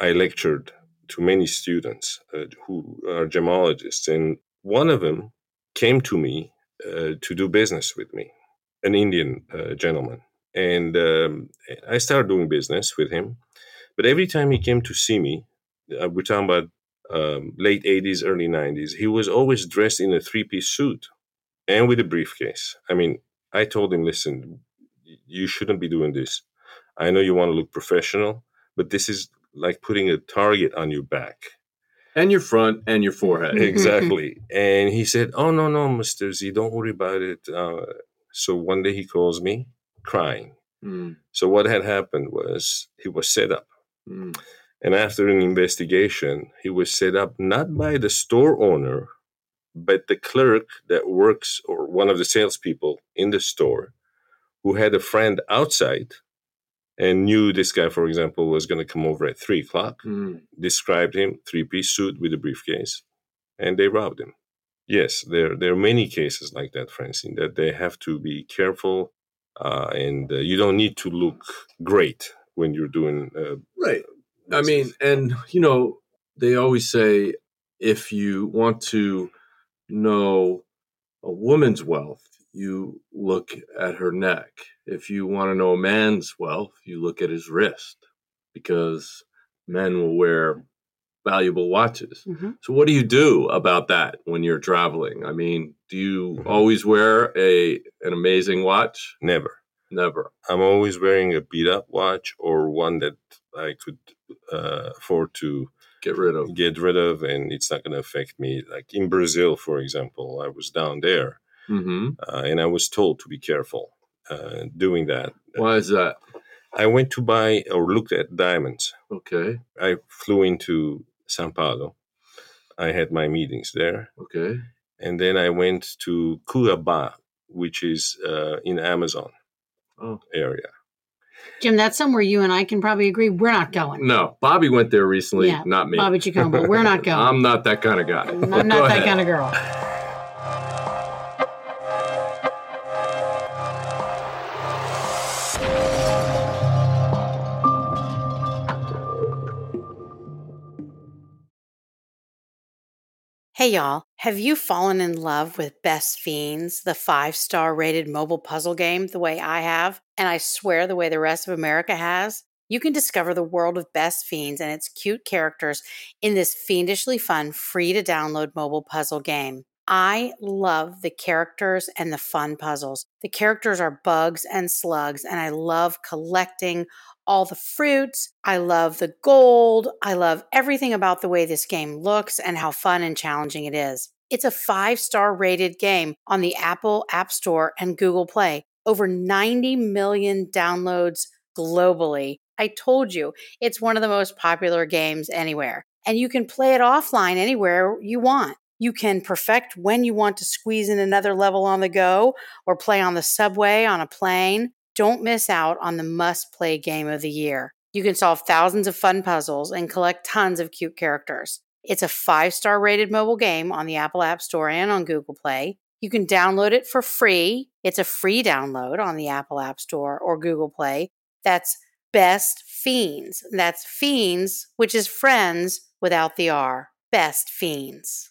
I 0.00 0.12
lectured 0.12 0.72
to 1.08 1.22
many 1.22 1.46
students 1.46 2.20
uh, 2.34 2.44
who 2.66 3.00
are 3.08 3.26
gemologists, 3.26 4.08
and 4.12 4.38
one 4.62 4.90
of 4.90 5.00
them 5.00 5.32
came 5.74 6.00
to 6.02 6.18
me 6.18 6.52
uh, 6.86 7.12
to 7.20 7.34
do 7.34 7.48
business 7.48 7.96
with 7.96 8.12
me, 8.12 8.30
an 8.82 8.94
Indian 8.94 9.42
uh, 9.52 9.74
gentleman. 9.74 10.20
And 10.54 10.96
um, 10.96 11.50
I 11.88 11.98
started 11.98 12.28
doing 12.28 12.48
business 12.48 12.96
with 12.96 13.10
him. 13.10 13.36
But 13.96 14.06
every 14.06 14.26
time 14.26 14.50
he 14.50 14.58
came 14.58 14.82
to 14.82 14.94
see 14.94 15.18
me, 15.18 15.44
uh, 16.00 16.08
we're 16.08 16.22
talking 16.22 16.44
about 16.44 16.68
um, 17.12 17.52
late 17.58 17.84
80s, 17.84 18.22
early 18.24 18.48
90s, 18.48 18.92
he 18.98 19.06
was 19.06 19.28
always 19.28 19.66
dressed 19.66 20.00
in 20.00 20.12
a 20.12 20.20
three 20.20 20.44
piece 20.44 20.68
suit 20.68 21.06
and 21.68 21.88
with 21.88 22.00
a 22.00 22.04
briefcase. 22.04 22.76
I 22.88 22.94
mean, 22.94 23.18
I 23.52 23.64
told 23.64 23.92
him, 23.92 24.04
listen, 24.04 24.60
you 25.26 25.46
shouldn't 25.46 25.80
be 25.80 25.88
doing 25.88 26.12
this. 26.12 26.42
I 26.98 27.10
know 27.10 27.20
you 27.20 27.34
want 27.34 27.50
to 27.50 27.54
look 27.54 27.72
professional, 27.72 28.44
but 28.76 28.90
this 28.90 29.08
is 29.08 29.28
like 29.54 29.80
putting 29.82 30.10
a 30.10 30.16
target 30.18 30.74
on 30.74 30.90
your 30.90 31.02
back. 31.02 31.38
and 32.14 32.30
your 32.32 32.40
front 32.40 32.82
and 32.86 33.02
your 33.04 33.12
forehead. 33.12 33.56
Exactly. 33.70 34.40
and 34.50 34.90
he 34.92 35.04
said, 35.04 35.30
Oh, 35.34 35.50
no, 35.50 35.68
no, 35.68 35.88
Mr. 35.88 36.32
Z, 36.32 36.50
don't 36.52 36.72
worry 36.72 36.90
about 36.90 37.22
it. 37.22 37.40
Uh, 37.48 37.86
so 38.32 38.54
one 38.56 38.82
day 38.82 38.94
he 38.94 39.04
calls 39.06 39.40
me 39.40 39.68
crying. 40.02 40.54
Mm, 40.84 41.16
So 41.32 41.48
what 41.48 41.66
had 41.66 41.84
happened 41.84 42.28
was 42.32 42.88
he 42.98 43.08
was 43.08 43.28
set 43.28 43.50
up. 43.52 43.66
mm. 44.08 44.36
And 44.82 44.94
after 44.94 45.28
an 45.28 45.40
investigation, 45.42 46.50
he 46.62 46.70
was 46.70 46.90
set 46.96 47.16
up 47.16 47.34
not 47.38 47.76
by 47.76 47.98
the 47.98 48.10
store 48.10 48.62
owner, 48.62 49.08
but 49.74 50.06
the 50.08 50.16
clerk 50.16 50.68
that 50.88 51.08
works 51.08 51.60
or 51.66 51.86
one 51.90 52.08
of 52.08 52.18
the 52.18 52.24
salespeople 52.24 52.98
in 53.16 53.30
the 53.30 53.40
store 53.40 53.92
who 54.62 54.74
had 54.74 54.94
a 54.94 55.00
friend 55.00 55.40
outside 55.50 56.12
and 56.98 57.24
knew 57.26 57.52
this 57.52 57.72
guy, 57.72 57.88
for 57.90 58.06
example, 58.06 58.48
was 58.48 58.66
going 58.66 58.78
to 58.78 58.92
come 58.92 59.06
over 59.06 59.26
at 59.26 59.38
three 59.38 59.60
o'clock, 59.60 60.02
Mm. 60.04 60.42
described 60.58 61.14
him, 61.14 61.40
three 61.48 61.64
piece 61.64 61.90
suit 61.90 62.20
with 62.20 62.32
a 62.34 62.38
briefcase, 62.38 63.02
and 63.58 63.78
they 63.78 63.88
robbed 63.88 64.20
him. 64.20 64.34
Yes, 64.88 65.24
there, 65.28 65.56
there 65.56 65.72
are 65.72 65.76
many 65.76 66.08
cases 66.08 66.52
like 66.54 66.72
that, 66.72 66.90
Francine, 66.90 67.34
that 67.36 67.56
they 67.56 67.72
have 67.72 67.98
to 68.00 68.18
be 68.18 68.44
careful 68.44 69.12
uh, 69.60 69.88
and 69.94 70.30
uh, 70.32 70.36
you 70.36 70.56
don't 70.56 70.76
need 70.76 70.96
to 70.98 71.10
look 71.10 71.44
great 71.82 72.32
when 72.56 72.74
you're 72.74 72.88
doing 72.88 73.30
uh, 73.36 73.56
Right. 73.78 74.04
I 74.52 74.62
mean, 74.62 74.92
and 75.00 75.34
you 75.50 75.60
know, 75.60 75.98
they 76.36 76.54
always 76.54 76.90
say 76.90 77.34
if 77.80 78.12
you 78.12 78.46
want 78.46 78.80
to 78.82 79.30
know 79.88 80.64
a 81.22 81.30
woman's 81.30 81.82
wealth, 81.82 82.22
you 82.52 83.00
look 83.12 83.50
at 83.78 83.96
her 83.96 84.12
neck. 84.12 84.50
If 84.86 85.10
you 85.10 85.26
want 85.26 85.50
to 85.50 85.54
know 85.54 85.72
a 85.72 85.76
man's 85.78 86.34
wealth, 86.38 86.72
you 86.84 87.02
look 87.02 87.20
at 87.20 87.30
his 87.30 87.48
wrist 87.50 87.98
because 88.54 89.22
men 89.68 89.98
will 89.98 90.16
wear 90.16 90.64
valuable 91.26 91.68
watches. 91.68 92.22
hmm 92.24 92.52
So 92.62 92.72
what 92.72 92.86
do 92.86 92.92
you 92.92 93.02
do 93.02 93.48
about 93.48 93.88
that 93.88 94.18
when 94.24 94.44
you're 94.44 94.60
traveling? 94.60 95.24
I 95.26 95.32
mean, 95.32 95.74
do 95.90 95.96
you 95.96 96.42
always 96.46 96.86
wear 96.86 97.36
a 97.36 97.80
an 98.02 98.12
amazing 98.12 98.62
watch? 98.62 99.16
Never. 99.20 99.58
Never. 99.90 100.32
I'm 100.48 100.60
always 100.60 101.00
wearing 101.00 101.34
a 101.34 101.40
beat 101.40 101.68
up 101.68 101.86
watch 101.88 102.34
or 102.38 102.70
one 102.70 103.00
that 103.00 103.16
I 103.56 103.74
could 103.84 103.98
uh, 104.52 104.90
afford 104.98 105.34
to 105.34 105.70
Get 106.02 106.16
rid 106.18 106.36
of. 106.36 106.54
get 106.54 106.78
rid 106.78 106.96
of 106.96 107.22
and 107.22 107.52
it's 107.52 107.70
not 107.70 107.82
going 107.82 107.92
to 107.92 107.98
affect 107.98 108.38
me. 108.38 108.62
Like 108.70 108.94
in 108.94 109.08
Brazil, 109.08 109.56
for 109.56 109.78
example, 109.78 110.40
I 110.44 110.48
was 110.48 110.70
down 110.70 111.00
there 111.00 111.40
hmm 111.66 112.10
uh, 112.28 112.42
and 112.44 112.60
I 112.60 112.66
was 112.66 112.88
told 112.88 113.18
to 113.20 113.28
be 113.28 113.38
careful 113.38 113.90
uh, 114.30 114.64
doing 114.76 115.06
that. 115.06 115.32
Why 115.56 115.76
is 115.76 115.88
that? 115.88 116.16
I 116.72 116.86
went 116.86 117.10
to 117.12 117.22
buy 117.22 117.64
or 117.72 117.92
looked 117.92 118.12
at 118.12 118.36
diamonds. 118.36 118.94
Okay. 119.10 119.58
I 119.80 119.96
flew 120.08 120.42
into 120.42 121.04
Sao 121.26 121.50
Paulo. 121.50 121.96
I 122.78 122.92
had 122.92 123.10
my 123.10 123.26
meetings 123.28 123.72
there. 123.74 124.10
Okay. 124.18 124.60
And 125.00 125.18
then 125.18 125.36
I 125.36 125.48
went 125.50 125.96
to 126.04 126.40
Cuiabá, 126.46 127.14
which 127.48 127.82
is 127.82 128.16
uh, 128.26 128.58
in 128.64 128.78
Amazon 128.78 129.30
Oh. 130.00 130.20
area. 130.34 130.68
Jim, 131.60 131.76
that's 131.76 131.96
somewhere 131.96 132.22
you 132.22 132.42
and 132.42 132.52
I 132.52 132.64
can 132.64 132.80
probably 132.80 133.08
agree. 133.08 133.30
We're 133.30 133.52
not 133.52 133.72
going. 133.72 134.06
No, 134.06 134.36
Bobby 134.40 134.68
went 134.68 134.90
there 134.90 135.06
recently, 135.06 135.48
Yeah, 135.48 135.62
not 135.64 135.88
me. 135.88 135.96
Bobby 135.96 136.18
Chacombo, 136.18 136.66
we're 136.68 136.82
not 136.82 137.02
going. 137.04 137.18
I'm 137.18 137.42
not 137.42 137.64
that 137.64 137.82
kind 137.82 138.00
of 138.00 138.06
guy. 138.06 138.24
I'm 138.28 138.68
not 138.68 138.88
that 138.88 139.04
kind 139.04 139.20
of 139.20 139.26
girl. 139.26 139.50
Hey 153.66 153.72
y'all, 153.72 154.04
have 154.18 154.38
you 154.38 154.54
fallen 154.54 155.00
in 155.00 155.20
love 155.20 155.58
with 155.58 155.82
Best 155.82 156.20
Fiends, 156.20 156.84
the 156.84 156.94
five 156.94 157.34
star 157.34 157.74
rated 157.74 158.06
mobile 158.06 158.38
puzzle 158.38 158.76
game, 158.76 159.08
the 159.08 159.18
way 159.18 159.40
I 159.40 159.62
have, 159.62 160.00
and 160.16 160.28
I 160.28 160.38
swear 160.38 160.86
the 160.86 160.94
way 160.94 161.08
the 161.08 161.18
rest 161.18 161.48
of 161.48 161.54
America 161.54 161.96
has? 161.96 162.44
You 162.68 162.78
can 162.78 162.92
discover 162.92 163.34
the 163.34 163.42
world 163.42 163.76
of 163.76 163.92
Best 163.92 164.24
Fiends 164.24 164.60
and 164.60 164.70
its 164.70 164.88
cute 164.88 165.24
characters 165.24 165.82
in 166.22 166.34
this 166.34 166.54
fiendishly 166.54 167.18
fun, 167.18 167.50
free 167.50 167.92
to 167.92 168.04
download 168.04 168.54
mobile 168.54 168.86
puzzle 168.88 169.18
game. 169.18 169.64
I 169.88 170.32
love 170.40 171.02
the 171.02 171.10
characters 171.10 171.88
and 171.96 172.12
the 172.12 172.18
fun 172.18 172.56
puzzles. 172.56 173.06
The 173.22 173.28
characters 173.28 173.80
are 173.80 174.00
bugs 174.02 174.44
and 174.50 174.70
slugs, 174.70 175.24
and 175.24 175.38
I 175.38 175.50
love 175.50 176.02
collecting 176.02 176.86
all 177.26 177.44
the 177.44 177.54
fruits. 177.54 178.32
I 178.44 178.56
love 178.56 178.98
the 178.98 179.14
gold. 179.22 179.88
I 180.02 180.14
love 180.14 180.44
everything 180.52 180.92
about 180.92 181.20
the 181.20 181.28
way 181.28 181.44
this 181.44 181.66
game 181.66 181.96
looks 181.96 182.38
and 182.38 182.58
how 182.58 182.72
fun 182.72 183.02
and 183.02 183.16
challenging 183.16 183.64
it 183.64 183.74
is. 183.74 184.10
It's 184.28 184.44
a 184.44 184.50
five 184.50 184.98
star 184.98 185.34
rated 185.34 185.78
game 185.78 186.14
on 186.26 186.40
the 186.40 186.56
Apple 186.56 187.04
App 187.10 187.30
Store 187.30 187.72
and 187.78 187.96
Google 187.96 188.26
Play. 188.26 188.64
Over 188.84 189.06
90 189.06 189.76
million 189.76 190.46
downloads 190.46 191.26
globally. 191.56 192.36
I 192.58 192.68
told 192.68 193.14
you, 193.14 193.34
it's 193.60 193.80
one 193.80 193.96
of 193.96 194.02
the 194.02 194.08
most 194.08 194.36
popular 194.36 194.86
games 194.86 195.28
anywhere. 195.30 195.84
And 196.06 196.18
you 196.18 196.28
can 196.28 196.46
play 196.46 196.74
it 196.74 196.80
offline 196.80 197.36
anywhere 197.36 197.96
you 198.00 198.20
want. 198.20 198.56
You 198.78 198.92
can 198.92 199.20
perfect 199.20 199.76
when 199.76 200.04
you 200.04 200.14
want 200.14 200.36
to 200.38 200.44
squeeze 200.44 200.88
in 200.88 200.98
another 200.98 201.34
level 201.34 201.64
on 201.64 201.80
the 201.80 201.88
go 201.88 202.34
or 202.66 202.76
play 202.76 203.00
on 203.00 203.14
the 203.14 203.22
subway, 203.22 203.84
on 203.84 204.00
a 204.00 204.06
plane. 204.06 204.72
Don't 204.94 205.22
miss 205.22 205.48
out 205.48 205.76
on 205.80 205.96
the 205.96 206.02
must 206.02 206.52
play 206.52 206.78
game 206.78 207.08
of 207.08 207.22
the 207.22 207.30
year. 207.30 207.72
You 207.92 208.02
can 208.02 208.14
solve 208.14 208.42
thousands 208.46 208.86
of 208.86 208.96
fun 208.96 209.22
puzzles 209.22 209.72
and 209.72 209.88
collect 209.88 210.26
tons 210.26 210.60
of 210.60 210.70
cute 210.70 210.96
characters. 210.96 211.60
It's 211.82 212.02
a 212.02 212.08
five 212.08 212.52
star 212.52 212.80
rated 212.80 213.10
mobile 213.10 213.36
game 213.36 213.72
on 213.72 213.86
the 213.86 213.96
Apple 213.96 214.22
App 214.22 214.42
Store 214.42 214.68
and 214.68 214.90
on 214.90 215.04
Google 215.04 215.34
Play. 215.40 215.78
You 216.00 216.10
can 216.10 216.26
download 216.26 216.72
it 216.72 216.86
for 216.86 217.00
free. 217.00 217.70
It's 217.82 217.98
a 217.98 218.04
free 218.04 218.42
download 218.42 218.98
on 218.98 219.16
the 219.16 219.28
Apple 219.28 219.60
App 219.60 219.80
Store 219.80 220.18
or 220.18 220.38
Google 220.38 220.68
Play. 220.68 221.10
That's 221.42 221.78
Best 222.12 222.64
Fiends. 222.66 223.42
That's 223.50 223.84
Fiends, 223.86 224.68
which 224.76 224.94
is 224.94 225.06
friends 225.06 225.80
without 226.00 226.36
the 226.36 226.50
R. 226.50 226.90
Best 227.10 227.48
Fiends. 227.48 228.30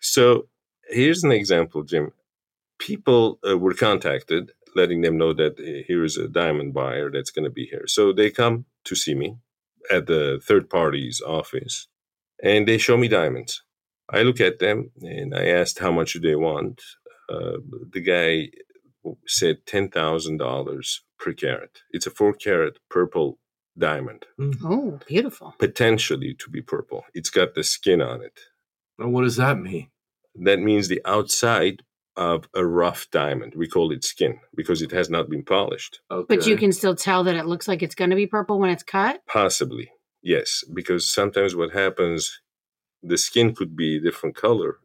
So 0.00 0.48
here's 0.88 1.24
an 1.24 1.32
example, 1.32 1.82
Jim. 1.82 2.12
People 2.78 3.38
uh, 3.48 3.58
were 3.58 3.74
contacted, 3.74 4.52
letting 4.74 5.02
them 5.02 5.18
know 5.18 5.32
that 5.34 5.58
uh, 5.60 5.84
here 5.86 6.04
is 6.04 6.16
a 6.16 6.28
diamond 6.28 6.72
buyer 6.74 7.10
that's 7.10 7.30
going 7.30 7.44
to 7.44 7.50
be 7.50 7.66
here. 7.66 7.86
So 7.86 8.12
they 8.12 8.30
come 8.30 8.64
to 8.84 8.94
see 8.94 9.14
me 9.14 9.36
at 9.90 10.06
the 10.06 10.40
third 10.44 10.70
party's 10.70 11.20
office 11.20 11.88
and 12.42 12.66
they 12.66 12.78
show 12.78 12.96
me 12.96 13.08
diamonds. 13.08 13.62
I 14.08 14.22
look 14.22 14.40
at 14.40 14.58
them 14.58 14.90
and 15.02 15.34
I 15.34 15.46
asked 15.46 15.78
how 15.78 15.92
much 15.92 16.14
do 16.14 16.20
they 16.20 16.36
want. 16.36 16.80
Uh, 17.28 17.58
the 17.92 18.00
guy 18.00 18.48
said 19.26 19.64
$10,000 19.66 20.98
per 21.18 21.32
carat. 21.32 21.80
It's 21.90 22.06
a 22.06 22.10
four 22.10 22.32
carat 22.32 22.78
purple 22.88 23.38
diamond, 23.78 24.26
Oh, 24.64 24.98
beautiful. 25.06 25.54
potentially 25.58 26.34
to 26.34 26.50
be 26.50 26.60
purple. 26.60 27.04
It's 27.14 27.30
got 27.30 27.54
the 27.54 27.62
skin 27.64 28.02
on 28.02 28.22
it. 28.22 28.40
Now, 29.00 29.08
what 29.08 29.22
does 29.22 29.36
that 29.36 29.58
mean? 29.58 29.88
that 30.36 30.60
means 30.60 30.86
the 30.88 31.00
outside 31.04 31.82
of 32.16 32.48
a 32.54 32.64
rough 32.64 33.10
diamond. 33.10 33.54
We 33.56 33.66
call 33.66 33.90
it 33.92 34.04
skin 34.04 34.38
because 34.54 34.80
it 34.80 34.92
has 34.92 35.10
not 35.10 35.28
been 35.28 35.42
polished. 35.44 36.00
Okay. 36.10 36.26
But 36.28 36.46
you 36.46 36.56
can 36.56 36.70
still 36.72 36.94
tell 36.94 37.24
that 37.24 37.34
it 37.34 37.46
looks 37.46 37.66
like 37.66 37.82
it's 37.82 37.94
going 37.96 38.10
to 38.10 38.16
be 38.16 38.26
purple 38.28 38.58
when 38.60 38.70
it's 38.70 38.82
cut. 38.84 39.22
Possibly, 39.26 39.90
yes, 40.22 40.62
because 40.72 41.12
sometimes 41.12 41.56
what 41.56 41.72
happens, 41.72 42.40
the 43.02 43.18
skin 43.18 43.54
could 43.54 43.74
be 43.76 43.96
a 43.96 44.00
different 44.00 44.36
color 44.36 44.76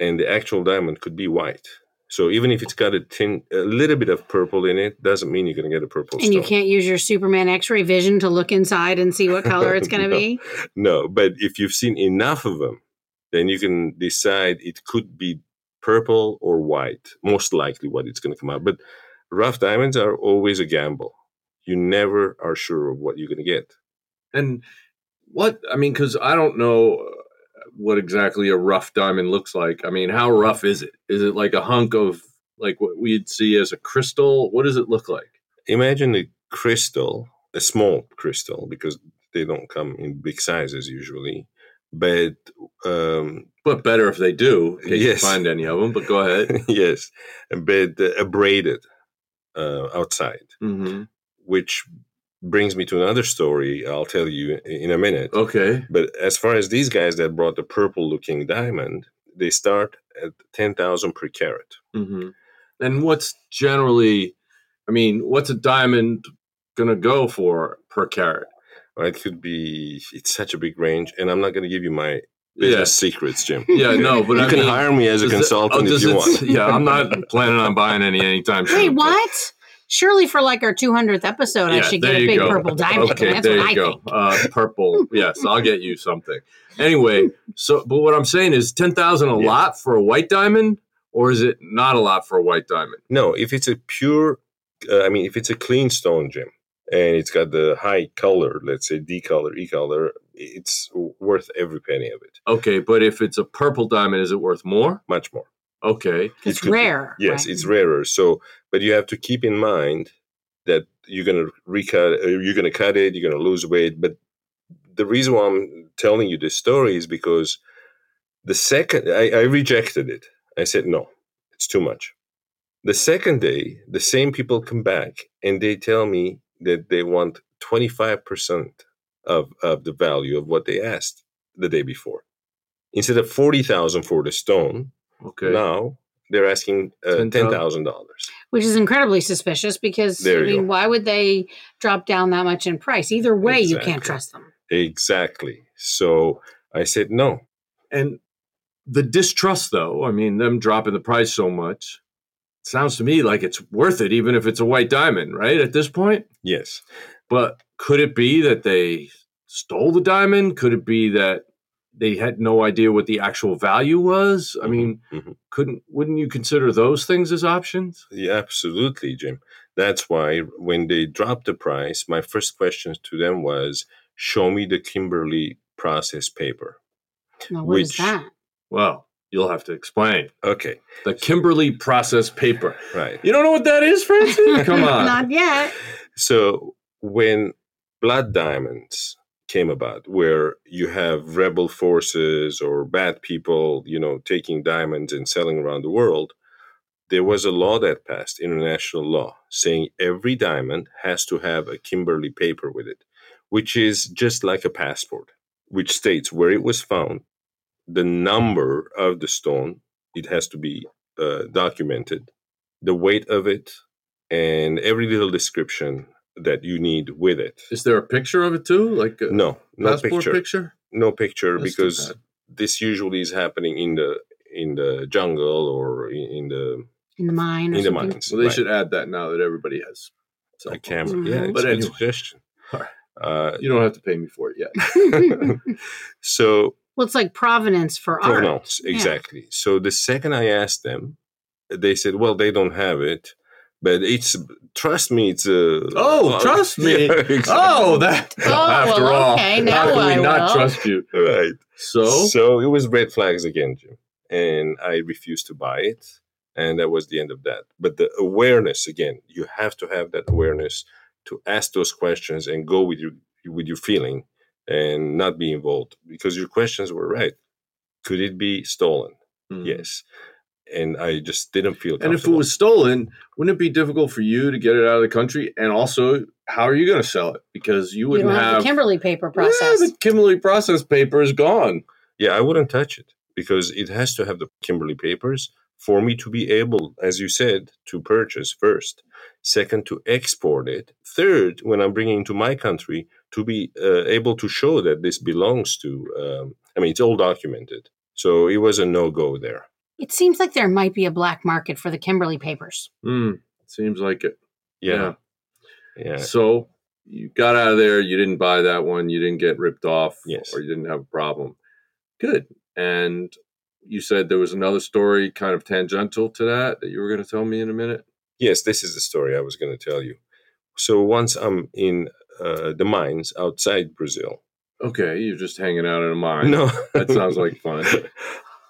and 0.00 0.18
the 0.18 0.28
actual 0.28 0.64
diamond 0.64 1.00
could 1.00 1.14
be 1.14 1.28
white. 1.28 1.68
So 2.10 2.30
even 2.30 2.50
if 2.50 2.62
it's 2.62 2.72
got 2.74 2.94
a 2.94 3.00
tin, 3.00 3.42
a 3.52 3.58
little 3.58 3.96
bit 3.96 4.08
of 4.08 4.26
purple 4.28 4.64
in 4.64 4.78
it, 4.78 5.02
doesn't 5.02 5.30
mean 5.30 5.46
you're 5.46 5.54
going 5.56 5.70
to 5.70 5.76
get 5.76 5.84
a 5.84 5.88
purple 5.88 6.18
And 6.22 6.32
you 6.32 6.42
can't 6.42 6.66
use 6.66 6.86
your 6.86 6.98
Superman 6.98 7.48
X 7.48 7.68
ray 7.70 7.82
vision 7.82 8.18
to 8.20 8.30
look 8.30 8.50
inside 8.50 8.98
and 8.98 9.14
see 9.14 9.28
what 9.28 9.44
color 9.44 9.74
it's 9.74 9.88
going 9.88 10.02
to 10.04 10.08
No. 10.08 10.16
be. 10.18 10.40
No, 10.74 11.08
but 11.08 11.32
if 11.36 11.58
you've 11.58 11.72
seen 11.72 11.98
enough 11.98 12.44
of 12.46 12.58
them, 12.58 12.80
then 13.32 13.48
you 13.48 13.58
can 13.58 13.94
decide 13.98 14.58
it 14.60 14.84
could 14.84 15.18
be 15.18 15.40
purple 15.80 16.38
or 16.40 16.60
white, 16.60 17.08
most 17.22 17.52
likely 17.52 17.88
what 17.88 18.06
it's 18.06 18.20
going 18.20 18.34
to 18.34 18.38
come 18.38 18.50
out. 18.50 18.64
But 18.64 18.78
rough 19.30 19.58
diamonds 19.58 19.96
are 19.96 20.16
always 20.16 20.60
a 20.60 20.66
gamble. 20.66 21.14
You 21.64 21.76
never 21.76 22.36
are 22.42 22.56
sure 22.56 22.90
of 22.90 22.98
what 22.98 23.18
you're 23.18 23.28
going 23.28 23.38
to 23.38 23.44
get. 23.44 23.72
And 24.32 24.62
what 25.26 25.60
I 25.72 25.76
mean, 25.76 25.92
because 25.92 26.16
I 26.20 26.34
don't 26.34 26.58
know 26.58 27.06
what 27.76 27.98
exactly 27.98 28.48
a 28.48 28.56
rough 28.56 28.92
diamond 28.94 29.30
looks 29.30 29.54
like. 29.54 29.84
I 29.84 29.90
mean, 29.90 30.10
how 30.10 30.30
rough 30.30 30.64
is 30.64 30.82
it? 30.82 30.90
Is 31.08 31.22
it 31.22 31.34
like 31.34 31.54
a 31.54 31.62
hunk 31.62 31.94
of 31.94 32.22
like 32.58 32.80
what 32.80 32.98
we'd 32.98 33.28
see 33.28 33.56
as 33.56 33.72
a 33.72 33.76
crystal? 33.76 34.50
What 34.50 34.64
does 34.64 34.76
it 34.76 34.88
look 34.88 35.08
like? 35.08 35.40
Imagine 35.66 36.16
a 36.16 36.28
crystal, 36.50 37.28
a 37.54 37.60
small 37.60 38.06
crystal, 38.16 38.66
because 38.68 38.98
they 39.34 39.44
don't 39.44 39.68
come 39.68 39.94
in 39.98 40.14
big 40.14 40.40
sizes 40.40 40.88
usually. 40.88 41.46
But 41.92 42.36
um, 42.84 43.46
But 43.64 43.82
better 43.84 44.08
if 44.08 44.18
they 44.18 44.32
do. 44.32 44.78
In 44.78 44.90
Yes. 44.90 45.22
you 45.22 45.28
find 45.28 45.46
any 45.46 45.64
of 45.64 45.80
them. 45.80 45.92
But 45.92 46.06
go 46.06 46.18
ahead. 46.18 46.62
yes, 46.68 47.10
but 47.50 47.98
uh, 48.00 48.12
abraded 48.18 48.80
uh, 49.56 49.88
outside. 49.94 50.46
hmm 50.60 51.02
which 51.44 51.82
brings 52.42 52.76
me 52.76 52.84
to 52.84 53.02
another 53.02 53.22
story 53.22 53.86
I'll 53.86 54.04
tell 54.04 54.28
you 54.28 54.58
in 54.66 54.90
a 54.90 54.98
minute. 54.98 55.30
Okay. 55.32 55.82
But 55.88 56.14
as 56.20 56.36
far 56.36 56.54
as 56.56 56.68
these 56.68 56.90
guys 56.90 57.16
that 57.16 57.34
brought 57.34 57.56
the 57.56 57.62
purple 57.62 58.06
looking 58.08 58.46
diamond, 58.46 59.06
they 59.34 59.48
start 59.48 59.96
at 60.22 60.32
10,000 60.52 61.12
per 61.14 61.28
carat. 61.28 61.74
hmm 61.94 62.28
And 62.80 63.02
what's 63.02 63.32
generally, 63.50 64.34
I 64.88 64.92
mean, 64.92 65.20
what's 65.20 65.48
a 65.48 65.54
diamond 65.54 66.26
going 66.76 66.90
to 66.90 66.96
go 66.96 67.28
for 67.28 67.78
per 67.88 68.06
carat? 68.06 68.48
Well, 68.98 69.06
it 69.06 69.14
could 69.22 69.40
be. 69.40 70.02
It's 70.12 70.34
such 70.34 70.52
a 70.54 70.58
big 70.58 70.78
range, 70.78 71.14
and 71.18 71.30
I'm 71.30 71.40
not 71.40 71.50
going 71.54 71.62
to 71.62 71.68
give 71.68 71.84
you 71.84 71.90
my 71.92 72.20
business 72.56 72.92
secrets, 72.98 73.44
Jim. 73.44 73.64
Yeah, 73.68 73.94
no, 73.94 74.24
but 74.24 74.34
you 74.34 74.40
I 74.42 74.48
can 74.48 74.58
mean, 74.58 74.68
hire 74.68 74.92
me 74.92 75.06
as 75.06 75.22
a 75.22 75.26
does 75.26 75.32
it- 75.32 75.36
consultant 75.36 75.88
oh, 75.88 75.92
if 75.94 76.02
you 76.02 76.14
want. 76.16 76.42
Yeah, 76.42 76.66
I'm 76.66 76.84
not 76.84 77.12
planning 77.30 77.60
on 77.60 77.74
buying 77.74 78.02
any 78.02 78.20
anytime 78.20 78.66
soon. 78.66 78.76
Wait, 78.76 78.88
what? 78.90 79.52
Surely 79.86 80.26
for 80.26 80.42
like 80.42 80.62
our 80.62 80.74
200th 80.74 81.24
episode, 81.24 81.70
I 81.70 81.80
should 81.80 82.02
get 82.02 82.16
a 82.16 82.26
big 82.26 82.38
go. 82.40 82.48
purple 82.50 82.74
diamond. 82.74 83.12
Okay, 83.12 83.32
That's 83.32 83.46
there 83.46 83.56
what 83.58 83.64
you 83.64 83.70
I 83.70 83.74
go. 83.74 83.92
think. 83.92 84.02
Uh, 84.12 84.48
purple. 84.50 85.06
Yes, 85.12 85.38
I'll 85.46 85.62
get 85.62 85.80
you 85.80 85.96
something. 85.96 86.38
Anyway, 86.78 87.28
so 87.54 87.84
but 87.86 87.98
what 88.00 88.12
I'm 88.14 88.24
saying 88.26 88.52
is 88.52 88.72
ten 88.72 88.92
thousand 88.92 89.28
a 89.30 89.40
Yeah. 89.40 89.46
lot 89.46 89.80
for 89.80 89.94
a 89.94 90.02
white 90.02 90.28
diamond, 90.28 90.78
or 91.12 91.30
is 91.30 91.40
it 91.40 91.56
not 91.62 91.96
a 91.96 92.00
lot 92.00 92.26
for 92.28 92.36
a 92.36 92.42
white 92.42 92.66
diamond? 92.68 93.00
No, 93.08 93.32
if 93.32 93.52
it's 93.54 93.66
a 93.66 93.76
pure, 93.76 94.40
uh, 94.90 95.04
I 95.04 95.08
mean, 95.08 95.24
if 95.24 95.36
it's 95.38 95.48
a 95.48 95.54
clean 95.54 95.88
stone, 95.88 96.30
Jim, 96.30 96.48
and 96.92 97.16
it's 97.16 97.30
got 97.30 97.50
the 97.50 97.76
high 97.80 98.06
color, 98.16 98.60
let's 98.64 98.88
say 98.88 98.98
D 98.98 99.20
color, 99.20 99.54
E 99.56 99.66
color, 99.68 100.12
it's 100.34 100.90
worth 101.18 101.50
every 101.58 101.80
penny 101.80 102.08
of 102.10 102.22
it. 102.22 102.38
Okay, 102.46 102.78
but 102.80 103.02
if 103.02 103.20
it's 103.20 103.38
a 103.38 103.44
purple 103.44 103.86
diamond, 103.88 104.22
is 104.22 104.32
it 104.32 104.40
worth 104.40 104.64
more? 104.64 105.02
Much 105.08 105.32
more. 105.32 105.44
Okay, 105.82 106.30
It's 106.44 106.58
It 106.58 106.62
could 106.62 106.66
be- 106.68 106.72
rare. 106.72 107.16
Yes, 107.20 107.46
right? 107.46 107.52
it's 107.52 107.64
rarer. 107.64 108.04
So, 108.04 108.40
but 108.72 108.80
you 108.80 108.92
have 108.92 109.06
to 109.06 109.16
keep 109.16 109.44
in 109.44 109.56
mind 109.58 110.10
that 110.66 110.86
you're 111.06 111.24
going 111.24 111.44
to 111.46 111.52
recut, 111.66 112.20
uh, 112.24 112.26
you're 112.28 112.54
going 112.54 112.64
to 112.64 112.70
cut 112.84 112.96
it, 112.96 113.14
you're 113.14 113.30
going 113.30 113.40
to 113.42 113.48
lose 113.50 113.64
weight. 113.66 114.00
But 114.00 114.16
the 114.94 115.06
reason 115.06 115.34
why 115.34 115.46
I'm 115.46 115.90
telling 115.96 116.28
you 116.28 116.36
this 116.36 116.56
story 116.56 116.96
is 116.96 117.06
because 117.06 117.58
the 118.44 118.54
second 118.54 119.08
I, 119.10 119.30
I 119.30 119.42
rejected 119.42 120.10
it, 120.10 120.26
I 120.58 120.64
said 120.64 120.86
no, 120.86 121.08
it's 121.54 121.66
too 121.68 121.80
much. 121.80 122.14
The 122.84 122.94
second 122.94 123.40
day, 123.40 123.78
the 123.88 124.00
same 124.00 124.32
people 124.32 124.60
come 124.60 124.82
back 124.82 125.12
and 125.42 125.60
they 125.60 125.76
tell 125.76 126.06
me 126.06 126.40
that 126.60 126.88
they 126.88 127.02
want 127.02 127.40
25% 127.60 128.70
of, 129.26 129.52
of 129.62 129.84
the 129.84 129.92
value 129.92 130.38
of 130.38 130.46
what 130.46 130.64
they 130.64 130.80
asked 130.80 131.24
the 131.56 131.68
day 131.68 131.82
before. 131.82 132.24
Instead 132.92 133.18
of 133.18 133.30
40,000 133.30 134.02
for 134.02 134.22
the 134.22 134.32
stone, 134.32 134.92
okay. 135.24 135.50
now 135.50 135.98
they're 136.30 136.50
asking 136.50 136.92
uh, 137.06 137.10
$10,000. 137.10 137.30
ten 137.32 137.50
thousand 137.50 137.84
dollars. 137.84 138.30
Which 138.50 138.64
is 138.64 138.76
incredibly 138.76 139.20
suspicious 139.20 139.78
because 139.78 140.18
There 140.18 140.42
I 140.42 140.46
mean, 140.46 140.62
go. 140.62 140.66
why 140.68 140.86
would 140.86 141.04
they 141.04 141.46
drop 141.80 142.06
down 142.06 142.30
that 142.30 142.44
much 142.44 142.66
in 142.66 142.78
price? 142.78 143.12
Either 143.12 143.36
way, 143.36 143.60
you 143.60 143.78
can't 143.78 144.02
trust 144.02 144.32
them. 144.32 144.52
Exactly. 144.70 145.62
So 145.76 146.40
I 146.74 146.84
said 146.84 147.10
no. 147.10 147.40
And 147.90 148.20
the 148.86 149.02
distrust, 149.02 149.70
though, 149.70 150.04
I 150.04 150.10
mean, 150.10 150.38
them 150.38 150.58
dropping 150.58 150.94
the 150.94 151.00
price 151.00 151.32
so 151.32 151.50
much, 151.50 152.00
sounds 152.68 152.96
to 152.96 153.04
me 153.04 153.22
like 153.22 153.42
it's 153.42 153.60
worth 153.70 154.00
it, 154.00 154.12
even 154.12 154.34
if 154.34 154.46
it's 154.46 154.60
a 154.60 154.64
white 154.64 154.90
diamond, 154.90 155.34
right? 155.36 155.60
At 155.60 155.72
this 155.72 155.88
point. 155.88 156.26
Yes. 156.42 156.82
But 157.28 157.62
could 157.76 158.00
it 158.00 158.14
be 158.14 158.40
that 158.42 158.62
they 158.62 159.10
stole 159.46 159.92
the 159.92 160.00
diamond? 160.00 160.56
Could 160.56 160.72
it 160.72 160.84
be 160.84 161.08
that 161.10 161.42
they 161.96 162.16
had 162.16 162.38
no 162.38 162.62
idea 162.64 162.92
what 162.92 163.06
the 163.06 163.20
actual 163.20 163.56
value 163.56 163.98
was? 163.98 164.56
I 164.62 164.68
mean, 164.68 165.00
Mhm. 165.12 165.36
couldn't 165.50 165.82
wouldn't 165.88 166.18
you 166.18 166.28
consider 166.28 166.72
those 166.72 167.04
things 167.06 167.32
as 167.32 167.44
options? 167.44 168.06
Yeah, 168.10 168.32
absolutely, 168.34 169.16
Jim. 169.16 169.40
That's 169.76 170.08
why 170.08 170.40
when 170.40 170.86
they 170.88 171.06
dropped 171.06 171.46
the 171.46 171.54
price, 171.54 172.08
my 172.08 172.20
first 172.20 172.56
question 172.56 172.94
to 173.02 173.16
them 173.18 173.42
was, 173.42 173.86
"Show 174.14 174.50
me 174.50 174.66
the 174.66 174.78
Kimberley 174.80 175.58
process 175.76 176.28
paper." 176.28 176.80
Now, 177.50 177.64
what 177.64 177.80
is 177.80 177.88
Which- 177.90 177.98
that? 177.98 178.26
Well, 178.70 179.07
you'll 179.30 179.48
have 179.48 179.64
to 179.64 179.72
explain. 179.72 180.28
Okay, 180.44 180.80
The 181.04 181.14
Kimberley 181.14 181.72
process 181.72 182.30
paper. 182.30 182.74
right. 182.94 183.20
You 183.22 183.32
don't 183.32 183.44
know 183.44 183.52
what 183.52 183.64
that 183.64 183.82
is, 183.82 184.04
Francis? 184.04 184.62
Come 184.64 184.84
on. 184.84 185.04
Not 185.04 185.30
yet. 185.30 185.72
So 186.16 186.74
when 187.00 187.52
blood 188.00 188.32
diamonds 188.32 189.16
came 189.48 189.70
about, 189.70 190.06
where 190.08 190.56
you 190.66 190.88
have 190.88 191.36
rebel 191.36 191.68
forces 191.68 192.60
or 192.60 192.84
bad 192.84 193.22
people, 193.22 193.82
you 193.86 193.98
know, 193.98 194.18
taking 194.24 194.62
diamonds 194.62 195.12
and 195.12 195.26
selling 195.28 195.58
around 195.58 195.82
the 195.82 195.90
world, 195.90 196.32
there 197.10 197.24
was 197.24 197.46
a 197.46 197.50
law 197.50 197.78
that 197.78 198.04
passed, 198.06 198.38
international 198.40 199.04
law, 199.10 199.36
saying 199.48 199.88
every 199.98 200.36
diamond 200.36 200.88
has 201.02 201.24
to 201.26 201.38
have 201.38 201.66
a 201.68 201.78
Kimberley 201.78 202.28
paper 202.30 202.70
with 202.70 202.86
it, 202.86 203.04
which 203.48 203.74
is 203.76 204.04
just 204.04 204.44
like 204.44 204.64
a 204.66 204.70
passport, 204.70 205.30
which 205.68 205.90
states 205.96 206.30
where 206.30 206.50
it 206.50 206.62
was 206.62 206.82
found, 206.82 207.20
the 207.88 208.04
number 208.04 208.90
of 208.98 209.20
the 209.20 209.28
stone, 209.28 209.80
it 210.14 210.26
has 210.26 210.48
to 210.48 210.58
be 210.58 210.86
uh, 211.18 211.44
documented, 211.52 212.30
the 212.82 212.94
weight 212.94 213.28
of 213.30 213.46
it, 213.48 213.72
and 214.30 214.78
every 214.80 215.08
little 215.08 215.30
description 215.30 216.06
that 216.36 216.62
you 216.64 216.78
need 216.78 217.10
with 217.10 217.40
it. 217.40 217.62
Is 217.70 217.82
there 217.84 217.96
a 217.98 218.02
picture 218.06 218.44
of 218.44 218.54
it 218.54 218.64
too? 218.66 218.90
Like 218.94 219.20
a 219.22 219.32
No, 219.32 219.58
no 219.78 219.90
passport 219.92 220.12
picture, 220.24 220.32
picture? 220.32 220.74
no 220.92 221.12
picture, 221.12 221.58
That's 221.58 221.74
because 221.76 222.14
this 222.48 222.80
usually 222.80 223.20
is 223.20 223.32
happening 223.32 223.78
in 223.78 223.96
the 223.96 224.20
in 224.54 224.74
the 224.76 225.06
jungle 225.08 225.68
or 225.68 226.10
in, 226.10 226.24
in 226.38 226.48
the 226.48 226.84
In 227.18 227.26
the 227.26 227.32
mine. 227.32 227.74
In 227.74 227.82
the 227.82 227.82
something. 227.84 228.10
mines. 228.10 228.28
Well, 228.30 228.40
they 228.40 228.46
right. 228.46 228.54
should 228.54 228.68
add 228.68 228.90
that 228.92 229.08
now 229.08 229.30
that 229.30 229.40
everybody 229.40 229.80
has 229.86 230.10
cell 230.58 230.72
a 230.72 230.76
phones. 230.76 230.82
camera. 231.12 231.28
Yeah, 231.28 231.36
Mhm. 231.40 231.44
it's 231.50 231.52
But 231.54 231.64
a 231.64 231.68
anyway. 231.70 231.82
suggestion. 231.92 232.40
All 232.72 232.80
right. 232.80 232.88
Uh, 233.20 233.58
You 233.60 233.68
don't 233.68 233.82
have 233.82 233.94
to 233.94 234.00
pay 234.00 234.16
me 234.16 234.26
for 234.28 234.52
it 234.52 234.56
yet. 234.58 234.72
so 236.20 236.76
well, 236.98 237.06
it's 237.06 237.14
like 237.14 237.32
provenance 237.32 237.96
for 237.96 238.20
art. 238.20 238.24
provenance, 238.42 238.80
Yeah. 238.84 238.90
exactly. 238.96 239.46
So 239.50 239.78
the 239.78 239.90
second 239.92 240.34
I 240.34 240.46
asked 240.48 240.82
them, 240.82 241.16
they 241.70 241.94
said, 241.94 242.16
"Well, 242.16 242.34
they 242.34 242.50
don't 242.50 242.74
have 242.74 243.00
it." 243.00 243.30
But 243.80 244.02
it's 244.02 244.34
trust 244.74 245.12
me, 245.12 245.30
it's 245.30 245.46
a 245.46 245.88
Oh, 245.96 246.40
trust 246.42 246.78
me. 246.78 247.06
Yeah, 247.06 247.12
oh, 247.12 247.18
exactly. 247.38 247.54
Oh, 247.56 247.96
that. 247.98 248.34
Oh, 248.46 248.70
after 248.70 249.04
well, 249.04 249.14
all, 249.14 249.34
okay, 249.34 249.58
how 249.58 249.62
now 249.64 249.84
can 249.94 249.98
I 249.98 250.16
we 250.16 250.22
not 250.22 250.40
will. 250.48 250.54
trust 250.56 250.84
you? 250.84 251.04
right. 251.14 251.52
So, 251.76 252.04
So 252.26 252.58
it 252.58 252.66
was 252.66 252.88
red 252.88 253.12
flags 253.12 253.44
again, 253.44 253.76
Jim. 253.78 253.96
And 254.30 254.76
I 254.82 254.96
refused 255.06 255.46
to 255.46 255.54
buy 255.54 255.78
it. 255.80 256.04
And 256.56 256.80
that 256.80 256.90
was 256.90 257.06
the 257.06 257.20
end 257.20 257.30
of 257.30 257.44
that. 257.44 257.64
But 257.78 257.98
the 257.98 258.10
awareness, 258.18 258.88
again, 258.88 259.20
you 259.28 259.46
have 259.60 259.76
to 259.76 259.86
have 259.86 260.10
that 260.10 260.24
awareness 260.28 260.84
to 261.26 261.40
ask 261.46 261.72
those 261.72 261.92
questions 261.92 262.48
and 262.48 262.66
go 262.66 262.82
with 262.82 262.98
your 262.98 263.12
with 263.46 263.66
your 263.68 263.76
feeling 263.76 264.24
and 264.68 265.16
not 265.16 265.38
be 265.38 265.52
involved. 265.52 265.96
Because 266.06 266.36
your 266.36 266.48
questions 266.48 266.92
were 266.92 267.08
right. 267.08 267.32
Could 268.04 268.20
it 268.20 268.38
be 268.38 268.62
stolen? 268.64 269.12
Hmm. 269.50 269.64
Yes. 269.64 270.04
And 270.72 270.98
I 270.98 271.20
just 271.20 271.52
didn't 271.52 271.74
feel 271.76 271.96
And 272.00 272.12
if 272.12 272.26
it 272.26 272.30
was 272.30 272.52
stolen, 272.52 273.10
wouldn't 273.38 273.54
it 273.54 273.58
be 273.58 273.70
difficult 273.70 274.12
for 274.12 274.20
you 274.20 274.50
to 274.50 274.58
get 274.58 274.76
it 274.76 274.86
out 274.86 274.96
of 274.96 275.02
the 275.02 275.08
country? 275.08 275.54
And 275.56 275.72
also, 275.72 276.26
how 276.46 276.64
are 276.64 276.74
you 276.74 276.86
going 276.86 277.00
to 277.00 277.08
sell 277.08 277.32
it? 277.34 277.40
Because 277.54 277.94
you 277.94 278.00
You 278.00 278.08
wouldn't 278.10 278.28
don't 278.28 278.38
have, 278.38 278.52
have 278.52 278.62
the 278.62 278.68
Kimberley 278.68 278.98
paper 278.98 279.30
process. 279.30 279.80
Yeah, 279.80 279.86
the 279.86 279.96
Kimberley 279.98 280.38
process 280.38 280.82
paper 280.84 281.22
is 281.22 281.32
gone. 281.32 281.84
Yeah, 282.18 282.32
I 282.32 282.42
wouldn't 282.42 282.68
touch 282.68 282.98
it 282.98 283.12
because 283.34 283.70
it 283.70 283.88
has 283.88 284.14
to 284.16 284.26
have 284.26 284.40
the 284.40 284.48
Kimberley 284.62 284.94
papers 284.94 285.50
for 285.78 286.02
me 286.02 286.14
to 286.16 286.28
be 286.28 286.50
able, 286.50 286.94
as 287.02 287.18
you 287.18 287.28
said, 287.28 287.70
to 287.86 288.00
purchase 288.02 288.52
first. 288.52 289.02
Second, 289.42 289.86
to 289.86 290.02
export 290.06 290.68
it. 290.68 290.92
Third, 291.06 291.60
when 291.62 291.80
I'm 291.80 291.94
bringing 291.94 292.20
it 292.20 292.26
to 292.26 292.34
my 292.34 292.54
country, 292.54 293.06
to 293.32 293.44
be 293.44 293.70
uh, 293.80 294.04
able 294.04 294.36
to 294.36 294.48
show 294.48 294.80
that 294.80 295.02
this 295.02 295.18
belongs 295.18 295.76
to. 295.78 296.06
Um, 296.18 296.54
I 296.76 296.80
mean, 296.80 296.90
it's 296.90 297.00
all 297.00 297.16
documented, 297.16 297.88
so 298.14 298.48
it 298.48 298.58
was 298.58 298.78
a 298.78 298.86
no 298.86 299.10
go 299.10 299.36
there. 299.38 299.66
it 299.98 300.12
seems 300.12 300.38
like 300.38 300.52
there 300.54 300.68
might 300.68 300.94
be 300.94 301.04
a 301.06 301.10
black 301.10 301.44
market 301.44 301.78
for 301.78 301.90
the 301.90 301.98
Kimberley 301.98 302.38
papers. 302.38 302.90
Hmm. 303.04 303.32
seems 303.66 304.00
like 304.00 304.22
it. 304.24 304.38
Yeah, 304.80 305.14
yeah, 305.96 306.18
So 306.18 306.68
you 307.04 307.30
got 307.30 307.56
out 307.56 307.72
of 307.72 307.78
there. 307.78 308.00
You 308.00 308.16
didn't 308.16 308.36
buy 308.38 308.62
that 308.62 308.84
one. 308.84 309.08
You 309.10 309.18
didn't 309.20 309.38
get 309.38 309.58
ripped 309.58 309.84
off. 309.84 310.14
Yes. 310.24 310.54
Or 310.54 310.60
you 310.60 310.68
didn't 310.68 310.88
have 310.90 311.00
a 311.00 311.04
problem. 311.18 311.56
Good. 312.20 312.46
And 312.76 313.32
you 313.84 314.00
said 314.00 314.28
there 314.28 314.38
was 314.38 314.52
another 314.52 314.78
story 314.78 315.30
kind 315.32 315.54
of 315.54 315.64
tangential 315.64 316.28
to 316.30 316.44
that 316.44 316.80
that 316.80 316.90
you 316.90 317.00
were 317.00 317.08
going 317.08 317.24
to 317.24 317.28
tell 317.28 317.44
me 317.44 317.60
in 317.60 317.70
a 317.70 317.74
minute. 317.74 318.04
yes. 318.38 318.62
This 318.62 318.84
is 318.84 318.94
the 318.94 319.00
story 319.00 319.36
I 319.36 319.40
was 319.40 319.56
going 319.56 319.76
to 319.76 319.90
tell 319.90 320.00
you. 320.02 320.14
So 320.76 321.02
once 321.02 321.34
I'm 321.34 321.70
in 321.74 322.08
uh, 322.40 322.72
the 322.72 322.84
mines 322.84 323.32
outside 323.38 323.94
Brazil, 323.94 324.42
Okay. 324.82 325.18
You're 325.18 325.36
just 325.36 325.58
hanging 325.58 325.86
out 325.86 326.02
in 326.02 326.12
a 326.12 326.14
mine. 326.14 326.50
no, 326.50 326.70
That 326.94 327.10
sounds 327.10 327.36
like 327.36 327.56
fun. 327.62 327.84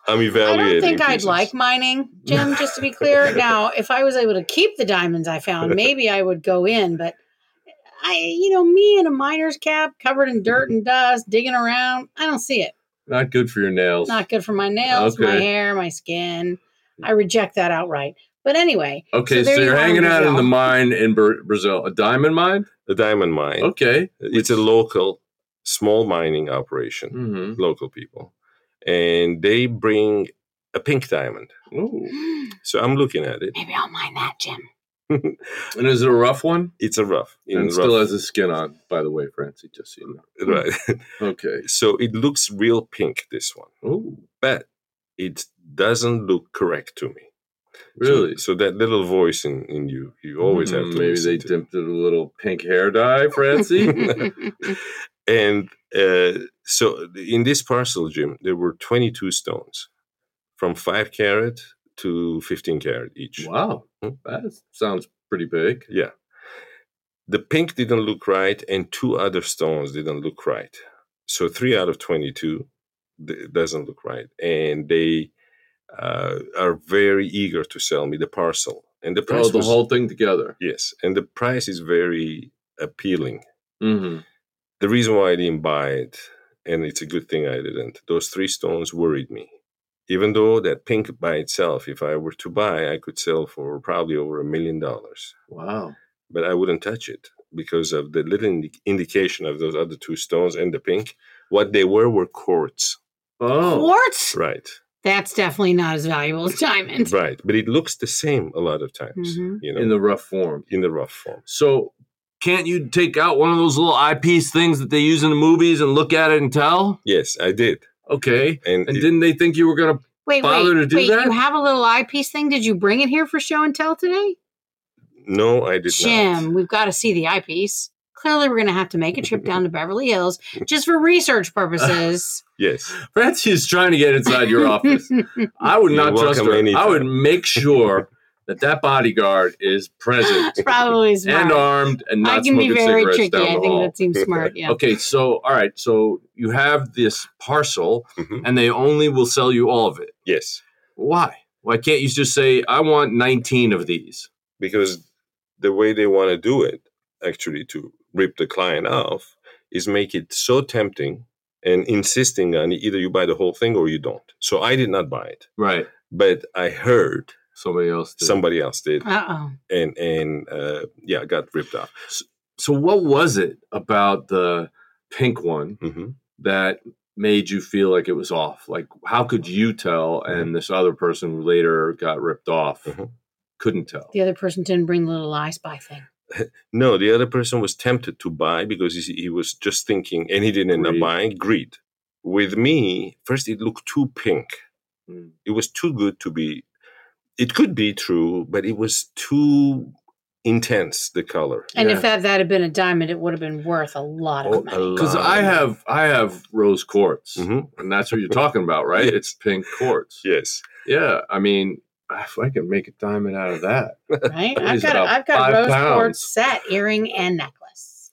I'm 0.07 0.23
evaluating. 0.23 0.67
I 0.67 0.73
don't 0.73 0.81
think 0.81 1.01
I'd 1.03 1.23
like 1.23 1.53
mining, 1.53 2.09
Jim, 2.25 2.55
just 2.57 2.77
to 2.77 2.81
be 2.81 2.91
clear. 2.91 3.35
now, 3.37 3.71
if 3.77 3.91
I 3.91 4.05
was 4.05 4.17
able 4.17 4.33
to 4.35 4.43
keep 4.43 4.77
the 4.79 4.87
diamonds 4.87 5.29
I 5.29 5.39
found, 5.39 5.75
maybe 5.75 6.09
I 6.09 6.23
would 6.23 6.43
go 6.43 6.67
in, 6.67 6.97
but 6.97 7.15
I, 8.03 8.17
you 8.17 8.51
know, 8.51 8.65
me 8.65 8.99
in 8.99 9.07
a 9.07 9.11
miner's 9.11 9.59
cap 9.59 9.93
covered 10.03 10.31
in 10.31 10.43
dirt 10.43 10.71
and 10.71 10.83
dust, 10.85 11.29
digging 11.29 11.55
around, 11.55 12.09
I 12.17 12.25
don't 12.25 12.39
see 12.39 12.63
it. 12.63 12.73
Not 13.07 13.31
good 13.31 13.51
for 13.51 13.61
your 13.61 13.71
nails. 13.71 14.09
Not 14.09 14.29
good 14.31 14.45
for 14.45 14.53
my 14.53 14.69
nails, 14.69 15.19
my 15.19 15.33
hair, 15.33 15.75
my 15.75 15.89
skin. 15.91 16.59
I 17.03 17.11
reject 17.13 17.55
that 17.57 17.71
outright. 17.71 18.17
But 18.49 18.57
anyway, 18.57 19.05
okay. 19.13 19.43
there 19.43 19.57
So, 19.57 19.61
you 19.61 19.67
you're 19.67 19.77
are 19.77 19.79
hanging 19.87 20.07
out 20.07 20.25
in 20.25 20.35
the 20.37 20.43
mine 20.43 20.91
in 21.05 21.13
Brazil. 21.15 21.85
A 21.85 21.91
diamond 21.93 22.35
mine? 22.35 22.65
A 22.89 22.95
diamond 22.95 23.35
mine. 23.35 23.63
Okay. 23.63 24.09
It's 24.21 24.49
a 24.49 24.57
local, 24.57 25.21
small 25.65 26.07
mining 26.07 26.49
operation, 26.49 27.09
Mm-hmm. 27.11 27.61
local 27.61 27.89
people, 27.91 28.33
and 28.87 29.43
they 29.43 29.67
bring 29.67 30.29
a 30.73 30.81
pink 30.81 31.09
diamond. 31.09 31.51
Oh. 31.75 32.07
So 32.63 32.81
I'm 32.81 32.97
looking 32.97 33.25
at 33.25 33.43
it. 33.43 33.53
maybe 33.55 33.75
I'll 33.75 33.89
mine 33.91 34.15
that, 34.15 34.35
Jim. 34.41 34.61
And 35.79 35.87
is 35.87 36.01
it 36.03 36.09
a 36.09 36.13
rough 36.27 36.43
one? 36.45 36.73
it's 36.87 36.99
a 36.99 37.05
rough. 37.05 37.39
and 37.47 37.69
it 37.69 37.73
still 37.73 37.99
has 37.99 38.11
the 38.11 38.19
skin 38.19 38.51
on, 38.51 38.79
by 38.91 39.03
the 39.03 39.11
way, 39.11 39.27
Francey, 39.35 39.69
just 39.75 39.95
so 39.95 40.01
you 40.03 40.15
know. 40.15 40.55
right. 40.55 40.73
Okay. 41.33 41.59
so 41.67 41.97
it 41.97 42.13
looks 42.15 42.51
real 42.51 42.81
pink. 42.99 43.27
This 43.31 43.55
one, 43.55 43.73
Oh, 43.83 44.17
but 44.41 44.61
it 45.17 45.45
doesn't 45.75 46.27
look 46.27 46.53
correct 46.53 46.97
to 47.01 47.09
me. 47.09 47.25
So- 47.75 47.83
really? 48.01 48.37
So, 48.37 48.55
that 48.55 48.77
little 48.77 49.05
voice 49.05 49.45
in, 49.45 49.65
in 49.67 49.89
you, 49.89 50.13
you 50.25 50.41
always 50.41 50.71
have 50.71 50.85
Mm, 50.87 50.93
to 50.93 50.99
Maybe 50.99 51.21
they 51.21 51.39
to. 51.39 51.49
dipped 51.49 51.75
it 51.75 51.85
a 51.85 51.93
little 51.93 52.33
pink 52.41 52.63
hair 52.63 52.91
dye, 52.91 53.29
Francey. 53.29 53.85
And 55.27 55.69
uh, 55.95 56.39
so 56.65 57.07
in 57.15 57.43
this 57.45 57.63
parcel, 57.63 58.09
Jim, 58.09 58.39
there 58.41 58.57
were 58.57 58.75
22 58.81 59.31
stones 59.31 59.89
from 60.57 60.75
5 60.75 61.11
carat 61.13 61.61
to 61.99 62.41
15 62.41 62.81
carat 62.81 63.13
each. 63.17 63.45
wow. 63.47 63.85
Hmm. 64.03 64.11
That 64.25 64.51
sounds 64.73 65.07
pretty 65.29 65.45
big. 65.45 65.85
Yeah. 65.91 66.11
The 67.27 67.41
pink 67.41 67.75
didn't 67.75 68.01
look 68.01 68.27
right, 68.27 68.63
and 68.71 68.91
two 68.91 69.19
other 69.19 69.43
stones 69.43 69.93
didn't 69.93 70.21
look 70.23 70.47
right. 70.47 70.75
So 71.27 71.47
three 71.49 71.77
out 71.77 71.91
of 71.91 71.99
22 71.99 72.67
th- 73.27 73.53
doesn't 73.53 73.87
look 73.87 74.03
right. 74.05 74.29
And 74.43 74.89
they 74.89 75.31
uh, 75.97 76.39
are 76.59 76.75
very 76.87 77.27
eager 77.29 77.65
to 77.65 77.79
sell 77.79 78.07
me 78.07 78.17
the 78.17 78.27
parcel. 78.27 78.85
And 79.03 79.17
the 79.17 79.23
price 79.23 79.47
Oh, 79.47 79.51
the 79.51 79.59
was- 79.59 79.67
whole 79.67 79.87
thing 79.87 80.09
together. 80.09 80.57
Yes. 80.61 80.93
And 81.03 81.17
the 81.17 81.23
price 81.23 81.69
is 81.69 81.79
very 81.81 82.51
appealing. 82.81 83.45
Mm-hmm. 83.83 84.19
The 84.81 84.89
reason 84.89 85.15
why 85.17 85.31
I 85.33 85.37
didn't 85.37 85.63
buy 85.63 85.91
it, 85.91 86.19
and 86.67 86.85
it's 86.85 87.03
a 87.03 87.07
good 87.07 87.29
thing 87.29 87.47
I 87.47 87.57
didn't, 87.57 88.01
those 88.09 88.29
three 88.29 88.49
stones 88.49 88.93
worried 88.93 89.31
me. 89.31 89.49
Even 90.09 90.33
though 90.33 90.59
that 90.61 90.87
pink 90.87 91.19
by 91.21 91.35
itself, 91.37 91.87
if 91.89 92.03
I 92.03 92.17
were 92.17 92.33
to 92.33 92.49
buy, 92.51 92.93
I 92.93 92.99
could 92.99 93.19
sell 93.19 93.47
for 93.47 93.79
probably 93.81 94.17
over 94.17 94.41
a 94.41 94.45
million 94.45 94.79
dollars. 94.81 95.35
Wow. 95.49 95.95
But 96.31 96.45
I 96.45 96.55
wouldn't 96.55 96.83
touch 96.83 97.09
it 97.09 97.29
because 97.55 97.93
of 97.93 98.13
the 98.13 98.23
little 98.23 98.47
indi- 98.49 98.73
indication 98.87 99.47
of 99.47 99.59
those 99.59 99.75
other 99.77 99.97
two 99.97 100.17
stones 100.17 100.55
and 100.55 100.73
the 100.73 100.79
pink. 100.81 101.17
What 101.51 101.73
they 101.73 101.85
were 101.85 102.09
were 102.09 102.27
quartz. 102.27 102.99
Oh, 103.41 103.79
Quartz? 103.79 104.35
Right. 104.37 104.69
That's 105.09 105.33
definitely 105.35 105.73
not 105.75 105.95
as 105.97 106.05
valuable 106.07 106.45
as 106.47 106.55
diamonds. 106.59 107.13
Right. 107.13 107.41
But 107.45 107.55
it 107.57 107.67
looks 107.69 107.97
the 107.97 108.07
same 108.07 108.53
a 108.55 108.61
lot 108.61 108.83
of 108.83 108.93
times, 108.93 109.39
Mhm. 109.39 109.59
you 109.63 109.73
know, 109.73 109.81
in 109.81 109.89
the 109.89 110.01
rough 110.01 110.21
form. 110.23 110.65
in 110.69 110.81
the 110.83 110.91
rough 110.91 111.11
form. 111.13 111.43
So, 111.47 111.93
can't 112.41 112.67
you 112.67 112.89
take 112.89 113.17
out 113.17 113.39
one 113.39 113.51
of 113.51 113.57
those 113.57 113.77
little 113.79 113.95
eyepiece 113.95 114.51
things 114.53 114.79
that 114.81 114.91
they 114.91 115.01
use 115.01 115.23
in 115.23 115.31
the 115.31 115.37
movies 115.37 115.81
and 115.81 115.95
look 115.95 116.13
at 116.13 116.31
it 116.31 116.41
and 116.43 116.53
tell? 116.53 117.01
Yes, 117.05 117.37
I 117.41 117.53
did. 117.53 117.79
Okay. 118.11 118.61
And, 118.67 118.87
And 118.89 118.97
it- 118.97 119.01
didn't 119.01 119.21
they 119.21 119.33
think 119.33 119.57
you 119.57 119.67
were 119.67 119.75
going 119.75 119.97
to? 119.99 120.05
Wait, 120.27 120.43
Bother 120.43 120.75
wait, 120.75 120.81
to 120.83 120.87
do 120.87 120.97
wait. 120.97 121.09
that? 121.09 121.25
You 121.25 121.31
have 121.33 121.55
a 121.55 121.59
little 121.61 121.83
eyepiece 121.85 122.31
thing. 122.31 122.49
Did 122.51 122.65
you 122.65 122.75
bring 122.75 123.01
it 123.01 123.09
here 123.09 123.27
for 123.27 123.41
show 123.41 123.63
and 123.63 123.75
tell 123.75 123.97
today? 123.97 124.37
no, 125.27 125.65
I 125.65 125.79
did 125.79 125.93
Jim, 125.93 126.33
not. 126.33 126.41
Jim, 126.43 126.55
we've 126.55 126.69
got 126.69 126.85
to 126.87 126.93
see 126.93 127.13
the 127.13 127.27
eyepiece. 127.29 127.91
Clearly, 128.21 128.49
we're 128.49 128.57
going 128.57 128.67
to 128.67 128.73
have 128.73 128.89
to 128.91 128.99
make 128.99 129.17
a 129.17 129.23
trip 129.23 129.45
down 129.45 129.63
to 129.63 129.69
Beverly 129.69 130.09
Hills 130.09 130.39
just 130.67 130.85
for 130.87 130.99
research 130.99 131.55
purposes. 131.55 132.43
Yes. 132.61 132.93
Francey 133.15 133.53
is 133.53 133.69
trying 133.69 133.93
to 133.93 133.97
get 133.99 134.17
inside 134.17 134.51
your 134.51 134.67
office. 134.67 135.09
I 135.61 135.79
would 135.79 135.93
You're 135.93 136.05
not 136.05 136.19
trust 136.19 136.41
welcome 136.41 136.47
her. 136.47 136.55
I 136.55 136.59
anytime. 136.59 136.89
would 136.89 137.05
make 137.07 137.47
sure 137.47 138.09
that 138.49 138.59
that 138.59 138.83
bodyguard 138.83 139.55
is 139.61 139.87
present 140.01 140.59
probably 140.65 141.15
smart. 141.15 141.43
and 141.43 141.53
armed 141.53 142.03
and 142.11 142.23
not 142.25 142.33
I 142.33 142.37
not 142.39 142.45
can 142.45 142.57
be 142.59 142.67
smoking 142.67 142.75
very 142.75 143.01
cigarettes 143.03 143.17
tricky. 143.17 143.31
down 143.31 143.43
I 143.43 143.45
the 143.55 143.61
think 143.61 143.67
hall. 143.67 143.83
that 143.83 143.97
seems 143.97 144.21
smart. 144.21 144.57
Yeah. 144.57 144.71
Okay, 144.73 144.97
so 144.97 145.35
all 145.45 145.53
right, 145.53 145.71
so 145.79 146.21
you 146.35 146.51
have 146.51 146.95
this 146.95 147.29
parcel, 147.39 148.05
Mhm. 148.19 148.43
and 148.45 148.59
they 148.59 148.69
only 148.71 149.09
will 149.09 149.27
sell 149.27 149.53
you 149.53 149.71
all 149.71 149.87
of 149.87 150.01
it. 150.01 150.11
Yes. 150.27 150.61
Why? 150.97 151.37
Why 151.63 151.77
can't 151.77 152.01
you 152.01 152.09
just 152.09 152.35
say, 152.35 152.65
"I 152.67 152.81
want 152.81 153.13
19 153.13 153.73
of 153.73 153.87
these"? 153.87 154.31
because 154.59 155.09
the 155.61 155.73
way 155.73 155.93
they 155.93 156.09
want 156.09 156.31
to 156.31 156.37
do 156.37 156.65
it 156.65 156.83
actually 157.25 157.65
to 157.67 157.93
rip 158.15 158.37
the 158.37 158.47
client 158.47 158.87
off 158.87 159.37
is 159.71 159.87
make 159.89 160.15
it 160.15 160.33
so 160.33 160.61
tempting 160.61 161.25
and 161.65 161.85
insisting 161.85 162.57
on 162.57 162.73
either 162.73 162.99
you 162.99 163.11
buy 163.11 163.27
the 163.27 163.35
whole 163.35 163.53
thing 163.53 163.77
or 163.77 163.89
you 163.89 163.99
don't 163.99 164.33
so 164.39 164.63
i 164.63 164.77
did 164.77 164.89
not 164.91 165.11
buy 165.11 165.27
it 165.27 165.47
Right. 165.57 165.87
but 166.13 166.45
i 166.55 166.69
heard 166.71 167.33
Somebody 167.55 167.89
else 167.91 168.15
did. 168.15 168.27
somebody 168.27 168.61
else 168.61 168.81
did 168.81 169.03
Uh 169.07 169.25
oh. 169.29 169.51
and 169.71 169.97
and 169.99 170.49
uh, 170.49 170.87
yeah 171.03 171.25
got 171.25 171.53
ripped 171.55 171.75
off 171.75 171.93
So, 172.57 172.73
what 172.73 173.05
was 173.05 173.37
it 173.37 173.59
about 173.73 174.29
the 174.29 174.71
pink 175.11 175.43
one 175.43 175.79
hmm 175.81 176.11
that 176.41 176.81
made 177.17 177.51
you 177.51 177.61
feel 177.61 177.91
like 177.91 178.07
it 178.09 178.13
was 178.13 178.31
off? 178.31 178.69
Like, 178.69 178.87
how 179.05 179.25
could 179.25 179.49
you 179.49 179.73
tell? 179.73 180.23
And 180.23 180.55
this 180.55 180.71
other 180.71 180.93
person 180.93 181.31
who 181.33 181.43
later 181.43 181.93
got 181.95 182.21
ripped 182.23 182.49
off 182.49 182.85
Mhm. 182.85 183.11
couldn't 183.59 183.89
tell. 183.89 184.09
The 184.13 184.21
other 184.21 184.35
person 184.35 184.63
didn't 184.63 184.87
bring 184.87 185.05
the 185.05 185.11
little 185.13 185.35
I 185.35 185.51
spy 185.51 185.79
thing. 185.79 186.05
No 186.73 186.99
the 186.99 187.11
other 187.15 187.27
person 187.27 187.61
was 187.61 187.75
tempted 187.75 188.19
to 188.19 188.31
buy 188.31 188.65
because 188.65 188.95
he, 188.95 189.15
he 189.15 189.29
was 189.29 189.55
just 189.55 189.87
thinking 189.87 190.31
and 190.31 190.45
he 190.45 190.53
didn't 190.53 190.73
end 190.73 190.87
up 190.87 190.93
Greed. 190.93 191.01
buying 191.01 191.37
greed 191.37 191.77
with 192.23 192.57
me 192.57 193.17
first 193.25 193.49
it 193.49 193.61
looked 193.61 193.87
too 193.87 194.07
pink 194.15 194.49
Mm. 195.11 195.31
it 195.47 195.53
was 195.53 195.69
too 195.71 195.93
good 195.95 196.21
to 196.21 196.31
be 196.31 196.65
it 197.39 197.55
could 197.55 197.75
be 197.75 197.95
true 197.95 198.47
but 198.51 198.67
it 198.67 198.77
was 198.77 199.05
too 199.15 199.91
intense 200.45 201.09
the 201.11 201.23
color 201.23 201.67
And 201.75 201.89
Yeah. 201.89 201.97
if 201.97 202.03
that, 202.03 202.23
that 202.23 202.39
had 202.41 202.49
been 202.49 202.63
a 202.63 202.69
diamond, 202.69 203.11
it 203.11 203.19
would 203.19 203.33
have 203.33 203.41
been 203.41 203.65
worth 203.65 203.97
a 203.97 204.01
lot 204.03 204.47
of 204.47 204.53
Oh, 204.55 204.63
money. 204.63 204.95
Because. 204.95 205.15
I 205.17 205.39
have, 205.43 205.83
I 205.89 206.03
have 206.05 206.43
rose 206.53 206.85
quartz, 206.85 207.37
Mhm. 207.37 207.69
and 207.79 207.91
that's 207.91 208.13
what 208.13 208.21
you're 208.21 208.29
talking 208.31 208.63
about, 208.63 208.87
right? 208.87 209.05
Yes. 209.13 209.15
It's 209.15 209.33
pink 209.35 209.65
quartz. 209.79 210.21
yes 210.25 210.63
Yeah, 210.87 211.23
I 211.29 211.39
mean, 211.39 211.81
if 212.11 212.39
I 212.39 212.49
can 212.51 212.69
make 212.69 212.89
a 212.89 212.93
diamond 212.93 213.37
out 213.37 213.51
of 213.55 213.61
that, 213.63 213.99
Right? 214.33 214.59
I've 214.59 214.83
got, 214.83 214.91
about 214.93 215.09
I've 215.09 215.27
got 215.27 215.39
five 215.39 215.55
rose 215.55 215.69
pounds. 215.69 215.95
quartz 215.95 216.33
set, 216.35 216.63
earring, 216.71 217.13
and 217.13 217.37
necklace. 217.37 218.11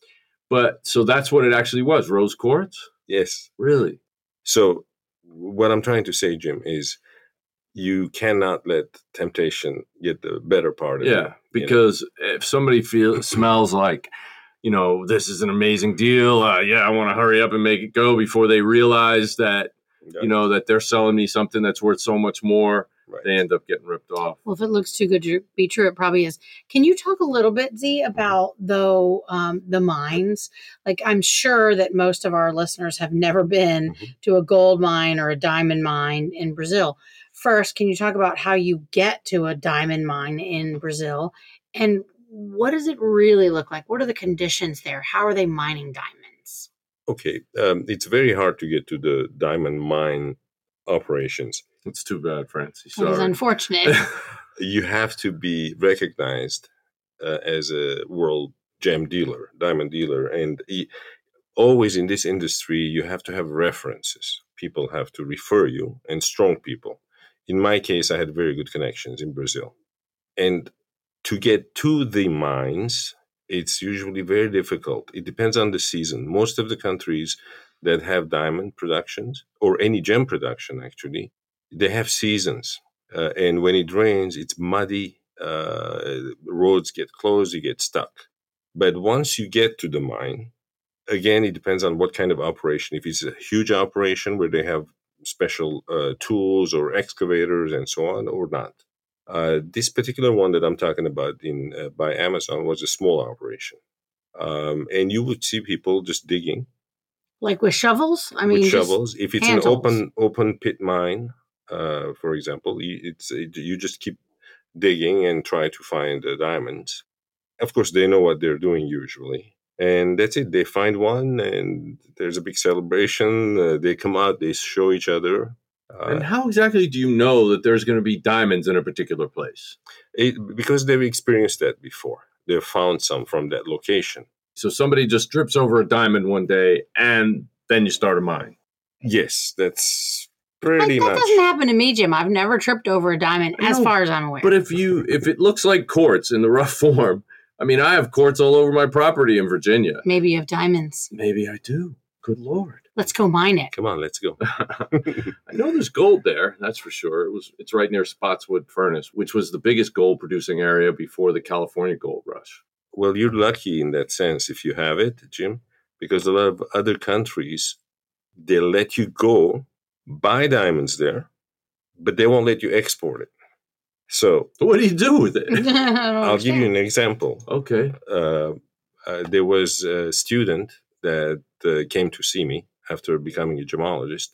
but 0.50 0.80
so 0.86 1.04
that's 1.04 1.32
what 1.32 1.46
it 1.46 1.54
actually 1.54 1.82
was, 1.82 2.10
rose 2.10 2.36
quartz. 2.36 2.90
yes 3.08 3.50
Really? 3.58 4.00
so 4.44 4.86
what 5.28 5.72
i'm 5.72 5.82
trying 5.82 6.04
to 6.04 6.14
say 6.14 6.38
jim 6.38 6.62
is 6.66 6.98
you 7.74 8.10
cannot 8.10 8.66
let 8.66 8.86
temptation 9.14 9.84
get 10.02 10.22
the 10.22 10.40
better 10.46 10.72
part 10.72 11.02
of 11.02 11.08
you 11.08 11.14
Yeah, 11.14 11.20
you 11.20 11.24
know? 11.28 11.36
because 11.54 12.08
if 12.20 12.46
somebody 12.46 12.82
feels 12.82 13.28
smells 13.28 13.74
like, 13.74 14.10
you 14.62 14.72
know, 14.72 15.06
this 15.06 15.28
is 15.28 15.42
an 15.42 15.50
amazing 15.50 15.96
deal, 15.98 16.42
uh, 16.42 16.62
yeah, 16.62 16.78
I 16.80 16.90
want 16.90 17.10
to 17.10 17.14
hurry 17.16 17.42
up 17.42 17.52
and 17.52 17.62
make 17.64 17.82
it 17.82 17.94
go 17.94 18.16
before 18.18 18.48
they 18.48 18.62
realize 18.62 19.36
that 19.38 19.72
you 20.22 20.28
know 20.30 20.48
that 20.50 20.68
they're 20.68 20.80
selling 20.80 21.16
me 21.16 21.28
something 21.28 21.62
that's 21.62 21.82
worth 21.82 22.00
so 22.00 22.18
much 22.18 22.42
more. 22.44 22.88
Right. 23.08 23.22
They 23.24 23.38
end 23.38 23.52
up 23.54 23.68
getting 23.68 23.86
ripped 23.86 24.12
off. 24.12 24.38
Well, 24.46 24.56
if 24.56 24.62
it 24.62 24.68
looks 24.68 24.92
too 24.92 25.08
good 25.08 25.24
to 25.24 25.44
be 25.56 25.68
true, 25.68 25.88
it 25.88 25.96
probably 25.96 26.26
is. 26.26 26.40
Can 26.70 26.84
you 26.84 26.96
talk 26.96 27.20
a 27.20 27.26
little 27.26 27.52
bit, 27.52 27.78
Z, 27.78 28.02
about 28.02 28.54
though 28.60 29.24
um, 29.30 29.62
the 29.68 29.80
mines? 29.82 30.50
Like, 30.86 31.02
I'm 31.06 31.22
sure 31.22 31.76
that 31.76 31.94
most 31.94 32.26
of 32.26 32.34
our 32.34 32.54
listeners 32.54 32.98
have 32.98 33.14
never 33.14 33.44
been 33.44 33.94
Mhm. 33.94 34.16
to 34.22 34.38
a 34.38 34.44
gold 34.44 34.80
mine 34.82 35.20
or 35.20 35.30
a 35.30 35.36
diamond 35.36 35.84
mine 35.84 36.32
in 36.34 36.54
Brazil. 36.54 36.98
First, 37.34 37.76
can 37.76 37.88
you 37.88 37.96
talk 37.96 38.16
about 38.16 38.38
how 38.38 38.54
you 38.54 38.88
get 38.92 39.26
to 39.26 39.46
a 39.48 39.56
diamond 39.56 40.06
mine 40.08 40.40
in 40.40 40.80
Brazil, 40.80 41.34
and 41.74 42.04
what 42.30 42.72
does 42.72 42.88
it 42.88 43.00
really 43.00 43.50
look 43.50 43.72
like? 43.72 43.88
What 43.90 44.02
are 44.02 44.06
the 44.06 44.14
conditions 44.14 44.82
there? 44.82 45.02
How 45.02 45.26
are 45.28 45.34
they 45.34 45.46
mining 45.46 45.92
diamonds? 45.94 46.70
okay 47.08 47.42
um, 47.60 47.86
it's 47.88 48.08
very 48.08 48.34
hard 48.34 48.58
to 48.58 48.68
get 48.68 48.88
to 48.88 48.98
the 48.98 49.28
diamond 49.38 49.80
mine 49.80 50.36
operations 50.88 51.62
It's 51.86 52.04
too 52.04 52.20
bad, 52.20 52.50
Francey. 52.50 52.90
It 52.98 53.10
is 53.10 53.20
unfortunate. 53.20 53.96
you 54.60 54.84
have 54.84 55.16
to 55.18 55.32
be 55.32 55.76
recognized 55.78 56.70
uh, 57.24 57.38
as 57.44 57.72
a 57.72 58.02
world 58.08 58.54
gem 58.82 59.08
dealer, 59.08 59.52
diamond 59.58 59.92
dealer, 59.92 60.28
and 60.28 60.62
e- 60.68 60.88
always 61.56 61.96
in 61.96 62.08
this 62.08 62.26
industry 62.26 62.80
you 62.80 63.04
have 63.04 63.24
to 63.24 63.34
have 63.34 63.50
references. 63.50 64.42
People 64.58 64.90
have 64.90 65.12
to 65.14 65.24
refer 65.24 65.68
you, 65.68 66.00
and 66.10 66.24
strong 66.24 66.58
people. 66.58 67.02
In 67.48 67.60
my 67.60 67.80
case, 67.80 68.10
I 68.10 68.18
had 68.18 68.34
very 68.34 68.56
good 68.56 68.72
connections 68.72 69.22
in 69.22 69.34
Brazil, 69.34 69.76
and 70.38 70.72
to 71.26 71.38
get 71.38 71.76
to 71.76 72.06
the 72.06 72.28
mines, 72.30 73.16
it's 73.50 73.82
usually 73.82 74.22
very 74.22 74.50
difficult. 74.50 75.12
It 75.14 75.26
depends 75.26 75.58
on 75.58 75.72
the 75.72 75.80
season. 75.80 76.28
Most 76.28 76.60
of 76.60 76.70
the 76.70 76.78
countries 76.78 77.38
that 77.82 78.02
have 78.02 78.30
diamond 78.30 78.76
productions 78.76 79.46
or 79.62 79.80
any 79.82 80.02
gem 80.02 80.26
production 80.26 80.82
actually, 80.84 81.32
they 81.72 81.90
have 81.90 82.10
seasons 82.10 82.80
uh, 83.14 83.32
and 83.38 83.62
when 83.62 83.76
it 83.76 83.92
rains, 83.92 84.36
it's 84.36 84.58
muddy. 84.58 85.22
Uh, 85.40 86.20
roads 86.48 86.92
get 86.92 87.12
closed, 87.12 87.54
you 87.54 87.62
get 87.62 87.82
stuck. 87.82 88.12
But 88.74 88.98
once 88.98 89.38
you 89.38 89.50
get 89.50 89.78
to 89.80 89.90
the 89.90 90.00
mine, 90.00 90.52
again, 91.10 91.44
it 91.44 91.54
depends 91.54 91.84
on 91.84 91.98
what 91.98 92.14
kind 92.14 92.32
of 92.32 92.40
operation. 92.40 92.98
If 92.98 93.06
it's 93.06 93.24
a 93.24 93.34
huge 93.50 93.72
operation 93.72 94.38
where 94.38 94.50
they 94.50 94.64
have 94.64 94.86
special 95.24 95.84
uh, 95.90 96.14
tools 96.20 96.74
or 96.74 96.96
excavators 96.96 97.72
and 97.74 97.88
so 97.88 98.08
on, 98.08 98.28
or 98.28 98.48
not. 98.50 98.74
Uh, 99.28 99.60
this 99.64 99.90
particular 99.90 100.32
one 100.32 100.52
that 100.52 100.64
I'm 100.64 100.78
talking 100.78 101.08
about 101.08 101.36
in 101.42 101.74
uh, 101.74 101.90
by 101.90 102.14
Amazon 102.14 102.66
was 102.66 102.84
a 102.84 102.88
small 102.88 103.28
operation, 103.28 103.80
um, 104.40 104.86
and 104.94 105.12
you 105.12 105.24
would 105.24 105.44
see 105.44 105.62
people 105.62 106.04
just 106.04 106.28
digging 106.28 106.68
like 107.42 107.64
with 107.64 107.74
shovels? 107.74 108.32
I 108.36 108.46
mean, 108.46 108.62
with 108.62 108.70
shovels. 108.70 109.16
If 109.16 109.34
it's 109.34 109.48
hand 109.48 109.64
an 109.64 109.68
open 109.68 110.12
open 110.16 110.60
pit 110.60 110.80
mine, 110.80 111.32
uh, 111.70 112.14
for 112.20 112.36
example, 112.36 112.82
you, 112.82 113.00
it's 113.04 113.32
it, 113.32 113.56
you 113.58 113.78
just 113.78 114.00
keep 114.00 114.18
digging 114.78 115.26
and 115.26 115.44
try 115.44 115.70
to 115.70 115.84
find 115.84 116.24
the 116.24 116.36
diamonds. 116.38 117.04
Of 117.62 117.74
course, 117.74 117.92
they 117.92 118.08
know 118.08 118.20
what 118.20 118.42
they're 118.42 118.58
doing 118.58 118.88
usually. 118.88 119.56
And 119.78 120.18
that's 120.18 120.38
it. 120.38 120.52
They 120.52 120.64
find 120.64 120.98
one, 120.98 121.40
and 121.40 121.98
there's 122.18 122.38
a 122.38 122.42
big 122.42 122.58
celebration. 122.58 123.60
Uh, 123.60 123.78
they 123.78 123.96
come 123.96 124.16
out, 124.16 124.40
they 124.40 124.54
show 124.54 124.92
each 124.92 125.10
other. 125.10 125.56
Uh, 125.94 126.08
and 126.08 126.24
how 126.24 126.48
exactly 126.48 126.88
do 126.88 126.98
you 126.98 127.16
know 127.16 127.50
that 127.50 127.64
there's 127.64 127.84
going 127.84 127.98
to 127.98 128.02
be 128.02 128.18
diamonds 128.18 128.68
in 128.68 128.76
a 128.76 128.82
particular 128.84 129.28
place? 129.28 129.78
it, 130.14 130.36
because 130.56 130.86
they've 130.86 131.02
experienced 131.02 131.60
that 131.60 131.82
before. 131.82 132.20
They've 132.48 132.64
found 132.64 133.02
some 133.02 133.26
from 133.26 133.50
that 133.50 133.68
location. 133.68 134.26
So 134.56 134.70
somebody 134.70 135.08
just 135.08 135.32
trips 135.32 135.56
over 135.56 135.80
a 135.80 135.88
diamond 135.88 136.28
one 136.28 136.46
day, 136.46 136.84
and 136.96 137.48
then 137.68 137.86
you 137.86 137.92
start 137.92 138.18
a 138.18 138.22
mine. 138.22 138.56
Yes, 139.02 139.54
that's 139.58 140.25
Like, 140.66 140.80
pretty 140.80 141.00
that 141.00 141.06
much. 141.06 141.20
doesn't 141.20 141.40
happen 141.40 141.68
to 141.68 141.74
me, 141.74 141.94
Jim. 141.94 142.14
I've 142.14 142.30
never 142.30 142.58
tripped 142.58 142.88
over 142.88 143.12
a 143.12 143.20
diamond, 143.20 143.56
as 143.60 143.78
No, 143.78 143.84
far 143.84 144.02
as 144.04 144.10
I'm 144.10 144.26
aware. 144.26 144.42
But 144.42 144.54
if 144.54 144.72
you 144.72 145.06
if 145.08 145.28
it 145.28 145.40
looks 145.40 145.64
like 145.66 145.88
quartz 145.88 146.32
in 146.32 146.42
the 146.42 146.50
rough 146.52 146.74
form, 146.84 147.24
I 147.60 147.64
mean, 147.64 147.80
I 147.80 147.94
have 147.94 148.12
quartz 148.12 148.40
all 148.40 148.56
over 148.56 148.72
my 148.72 148.86
property 148.86 149.38
in 149.38 149.48
Virginia. 149.48 150.02
Maybe 150.06 150.32
you 150.32 150.38
have 150.38 150.48
diamonds. 150.48 151.10
Maybe 151.12 151.48
I 151.48 151.58
do. 151.64 151.96
Good 152.22 152.40
lord. 152.40 152.82
Let's 152.96 153.12
go 153.14 153.28
mine 153.28 153.58
it. 153.60 153.72
Come 153.74 153.86
on, 153.86 154.00
let's 154.02 154.20
go. 154.20 154.38
I 154.42 155.52
know 155.54 155.72
there's 155.72 155.90
gold 155.90 156.24
there, 156.24 156.56
that's 156.60 156.80
for 156.80 156.90
sure. 156.90 157.26
It 157.26 157.32
was 157.32 157.52
it's 157.60 157.74
right 157.74 157.92
near 157.92 158.06
Spotswood 158.06 158.70
Furnace, 158.70 159.12
which 159.14 159.34
was 159.34 159.52
the 159.52 159.60
biggest 159.60 159.94
gold 159.94 160.20
producing 160.20 160.62
area 160.62 160.92
before 160.94 161.32
the 161.34 161.42
California 161.42 161.96
gold 161.98 162.24
rush. 162.26 162.64
Well, 162.94 163.18
you're 163.18 163.34
lucky 163.34 163.82
in 163.82 163.92
that 163.92 164.12
sense 164.12 164.50
if 164.50 164.64
you 164.64 164.74
have 164.76 164.98
it, 165.00 165.22
Jim, 165.30 165.62
because 166.00 166.26
a 166.26 166.32
lot 166.32 166.48
of 166.48 166.64
other 166.74 166.98
countries 166.98 167.76
they 168.38 168.60
let 168.60 168.98
you 168.98 169.08
go 169.08 169.66
buy 170.08 170.48
diamonds 170.48 170.98
there, 170.98 171.30
but 172.00 172.18
they 172.18 172.28
won't 172.28 172.46
let 172.46 172.64
you 172.64 172.74
export 172.76 173.22
it. 173.22 173.30
So 174.10 174.50
What 174.60 174.78
do 174.80 174.86
you 174.86 174.96
do 174.96 175.20
with 175.20 175.36
it? 175.38 175.68
I'll 175.68 176.38
give 176.38 176.56
you 176.56 176.66
an 176.66 176.76
example. 176.76 177.44
Okay. 177.48 177.94
Uh, 178.10 178.54
uh, 179.08 179.24
there 179.30 179.46
was 179.46 179.84
a 179.84 180.12
student 180.12 180.74
that 181.04 181.44
uh, 181.66 181.84
came 181.90 182.10
to 182.12 182.24
see 182.24 182.46
me 182.46 182.66
after 182.90 183.18
becoming 183.20 183.60
a 183.60 183.64
gemologist. 183.64 184.30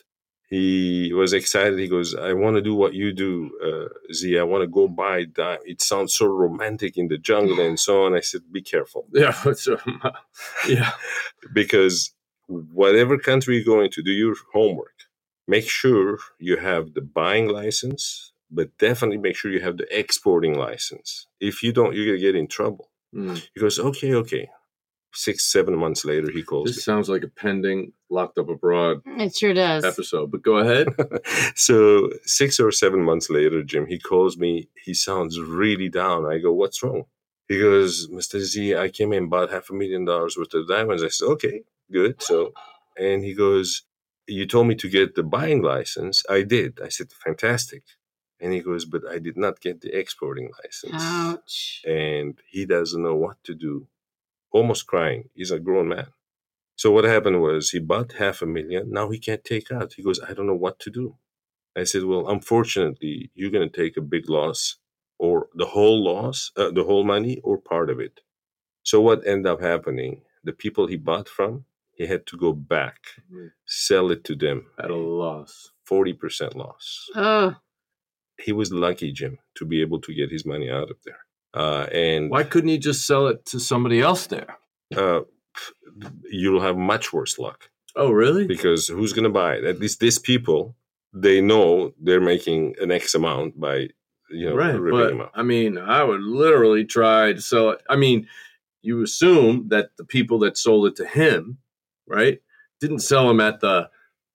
He 0.48 1.12
was 1.14 1.32
excited. 1.32 1.78
He 1.78 1.88
goes, 1.88 2.14
"I 2.14 2.34
want 2.34 2.56
to 2.56 2.62
do 2.62 2.74
what 2.74 2.92
you 2.92 3.12
do, 3.14 3.32
uh, 3.68 4.12
Z. 4.12 4.38
I 4.38 4.42
want 4.42 4.62
to 4.62 4.66
go 4.68 4.86
buy. 4.86 5.24
Di- 5.24 5.58
it 5.64 5.80
sounds 5.80 6.12
so 6.14 6.26
romantic 6.26 6.98
in 6.98 7.08
the 7.08 7.16
jungle 7.16 7.58
and 7.60 7.80
so 7.80 8.04
on." 8.04 8.14
I 8.14 8.20
said, 8.20 8.42
"Be 8.52 8.60
careful." 8.62 9.06
Yeah. 9.14 9.34
Um, 9.44 10.12
yeah. 10.68 10.92
because 11.54 12.12
whatever 12.48 13.16
country 13.18 13.56
you're 13.56 13.64
going 13.76 13.90
to 13.92 14.02
do 14.02 14.12
your 14.12 14.34
homework 14.52 14.91
make 15.54 15.68
sure 15.80 16.18
you 16.48 16.56
have 16.68 16.84
the 16.96 17.04
buying 17.20 17.46
license 17.60 18.32
but 18.54 18.68
definitely 18.78 19.16
make 19.26 19.34
sure 19.36 19.50
you 19.50 19.60
have 19.60 19.78
the 19.78 19.88
exporting 19.98 20.54
license. 20.66 21.26
If 21.40 21.62
you 21.62 21.72
don't 21.72 21.94
you're 21.94 22.06
going 22.10 22.18
to 22.18 22.26
get 22.26 22.36
in 22.36 22.48
trouble. 22.48 22.86
Mm. 23.14 23.36
he 23.54 23.60
goes 23.60 23.78
okay 23.78 24.14
okay. 24.22 24.44
Six 25.14 25.36
seven 25.56 25.74
months 25.84 26.02
later 26.10 26.30
he 26.30 26.42
calls 26.42 26.66
This 26.68 26.84
sounds 26.84 27.08
like 27.12 27.24
a 27.24 27.28
pending 27.42 27.92
locked 28.08 28.38
up 28.38 28.48
abroad 28.48 28.96
It 29.24 29.34
sure 29.36 29.52
does. 29.54 29.84
episode, 29.84 30.30
but 30.32 30.42
go 30.42 30.56
ahead. 30.64 30.86
so 31.68 31.74
six 32.40 32.58
or 32.64 32.70
seven 32.72 33.02
months 33.10 33.28
later 33.38 33.62
jim 33.70 33.86
he 33.94 33.98
calls 34.10 34.34
me. 34.44 34.52
He 34.86 34.94
sounds 34.94 35.34
really 35.40 35.90
down. 36.02 36.20
I 36.32 36.38
go 36.38 36.52
what's 36.60 36.82
wrong? 36.82 37.02
He 37.48 37.56
goes 37.58 37.92
mr 38.18 38.38
z 38.52 38.74
i 38.84 38.88
came 38.98 39.12
in 39.16 39.28
bought 39.32 39.50
half 39.56 39.68
a 39.70 39.74
million 39.82 40.04
dollars 40.10 40.36
worth 40.38 40.54
of 40.54 40.68
diamonds. 40.76 41.02
I 41.02 41.08
said 41.08 41.28
okay 41.36 41.56
good. 41.96 42.14
So 42.28 42.36
and 43.08 43.18
he 43.28 43.32
goes 43.44 43.68
you 44.32 44.46
told 44.46 44.66
me 44.68 44.74
to 44.76 44.88
get 44.88 45.14
the 45.14 45.22
buying 45.22 45.62
license. 45.62 46.24
I 46.28 46.42
did. 46.42 46.80
I 46.84 46.88
said 46.88 47.12
fantastic. 47.12 47.82
And 48.40 48.52
he 48.52 48.60
goes 48.60 48.84
but 48.84 49.02
i 49.08 49.18
did 49.18 49.36
not 49.36 49.60
get 49.60 49.80
the 49.82 49.96
exporting 49.96 50.50
license. 50.62 51.02
Ouch. 51.02 51.82
and 51.86 52.38
he 52.50 52.66
doesn't 52.66 53.02
know 53.02 53.14
what 53.14 53.38
to 53.44 53.54
do. 53.54 53.88
Almost 54.52 54.86
crying. 54.86 55.30
He's 55.34 55.50
a 55.52 55.60
grown 55.60 55.88
man. 55.88 56.08
So 56.76 56.90
what 56.90 57.04
happened 57.04 57.42
was 57.42 57.70
he 57.70 57.80
bought 57.80 58.12
half 58.14 58.42
a 58.42 58.46
million. 58.46 58.90
Now 58.90 59.10
he 59.10 59.18
can't 59.18 59.44
take 59.44 59.70
out. 59.72 59.94
He 59.94 60.02
goes 60.02 60.20
i 60.28 60.32
don't 60.34 60.46
know 60.48 60.62
what 60.66 60.78
to 60.80 60.90
do. 60.90 61.16
I 61.76 61.84
said 61.84 62.04
well 62.04 62.28
unfortunately 62.28 63.30
you're 63.34 63.56
going 63.56 63.68
to 63.70 63.80
take 63.82 63.96
a 63.96 64.02
big 64.14 64.28
loss 64.30 64.76
or 65.18 65.48
the 65.54 65.66
whole 65.74 66.00
loss 66.04 66.52
uh, 66.56 66.70
the 66.72 66.84
whole 66.84 67.04
money 67.04 67.40
or 67.44 67.58
part 67.58 67.90
of 67.90 68.00
it. 68.00 68.20
So 68.84 69.00
what 69.00 69.26
ended 69.26 69.46
up 69.52 69.60
happening 69.62 70.22
the 70.44 70.52
people 70.52 70.86
he 70.88 70.96
bought 70.96 71.28
from 71.28 71.64
he 71.94 72.06
had 72.06 72.26
to 72.26 72.36
go 72.36 72.52
back 72.52 72.96
Mm. 73.32 73.50
sell 73.66 74.10
it 74.10 74.24
to 74.24 74.34
them 74.34 74.66
At 74.78 74.90
a 74.90 74.96
loss. 74.96 75.70
40% 75.90 76.54
loss 76.56 77.08
Oh, 77.14 77.54
he 78.38 78.52
was 78.52 78.72
lucky 78.72 79.12
jim 79.12 79.38
to 79.56 79.64
be 79.64 79.80
able 79.82 80.00
to 80.00 80.14
get 80.14 80.30
his 80.30 80.44
money 80.46 80.70
out 80.70 80.90
of 80.90 80.96
there 81.04 81.20
uh, 81.54 81.86
and 81.92 82.30
Why 82.30 82.44
couldn't 82.44 82.70
he 82.70 82.78
just 82.78 83.06
sell 83.06 83.26
it 83.28 83.44
to 83.46 83.58
somebody 83.60 84.00
else 84.00 84.26
there? 84.26 84.56
uh, 84.96 85.20
you'll 86.30 86.60
have 86.60 86.76
much 86.76 87.12
worse 87.12 87.38
luck 87.38 87.68
Oh, 87.94 88.10
really? 88.10 88.46
because 88.46 88.88
who's 88.88 89.12
going 89.12 89.24
to 89.24 89.28
buy 89.30 89.56
it? 89.56 89.64
At 89.64 89.78
least 89.78 90.00
these 90.00 90.18
people, 90.18 90.74
they 91.12 91.42
know 91.42 91.92
they're 92.00 92.22
making 92.22 92.74
an 92.80 92.90
X 92.90 93.14
amount 93.14 93.60
by 93.60 93.90
you 94.30 94.48
know 94.48 94.54
right. 94.56 94.80
ripping 94.80 95.18
But. 95.18 95.30
I 95.34 95.42
mean, 95.42 95.76
I 95.76 96.02
would 96.02 96.22
literally 96.22 96.86
try 96.86 97.34
to 97.34 97.40
sell 97.42 97.68
it. 97.72 97.82
I 97.90 97.96
mean, 97.96 98.26
you 98.80 99.02
assume 99.02 99.68
that 99.68 99.90
the 99.98 100.06
people 100.06 100.38
that 100.38 100.56
sold 100.56 100.86
it 100.86 100.96
to 100.96 101.06
him, 101.06 101.58
right, 102.06 102.40
didn't 102.80 103.00
sell 103.00 103.28
them 103.28 103.40
at 103.40 103.60
the 103.60 103.88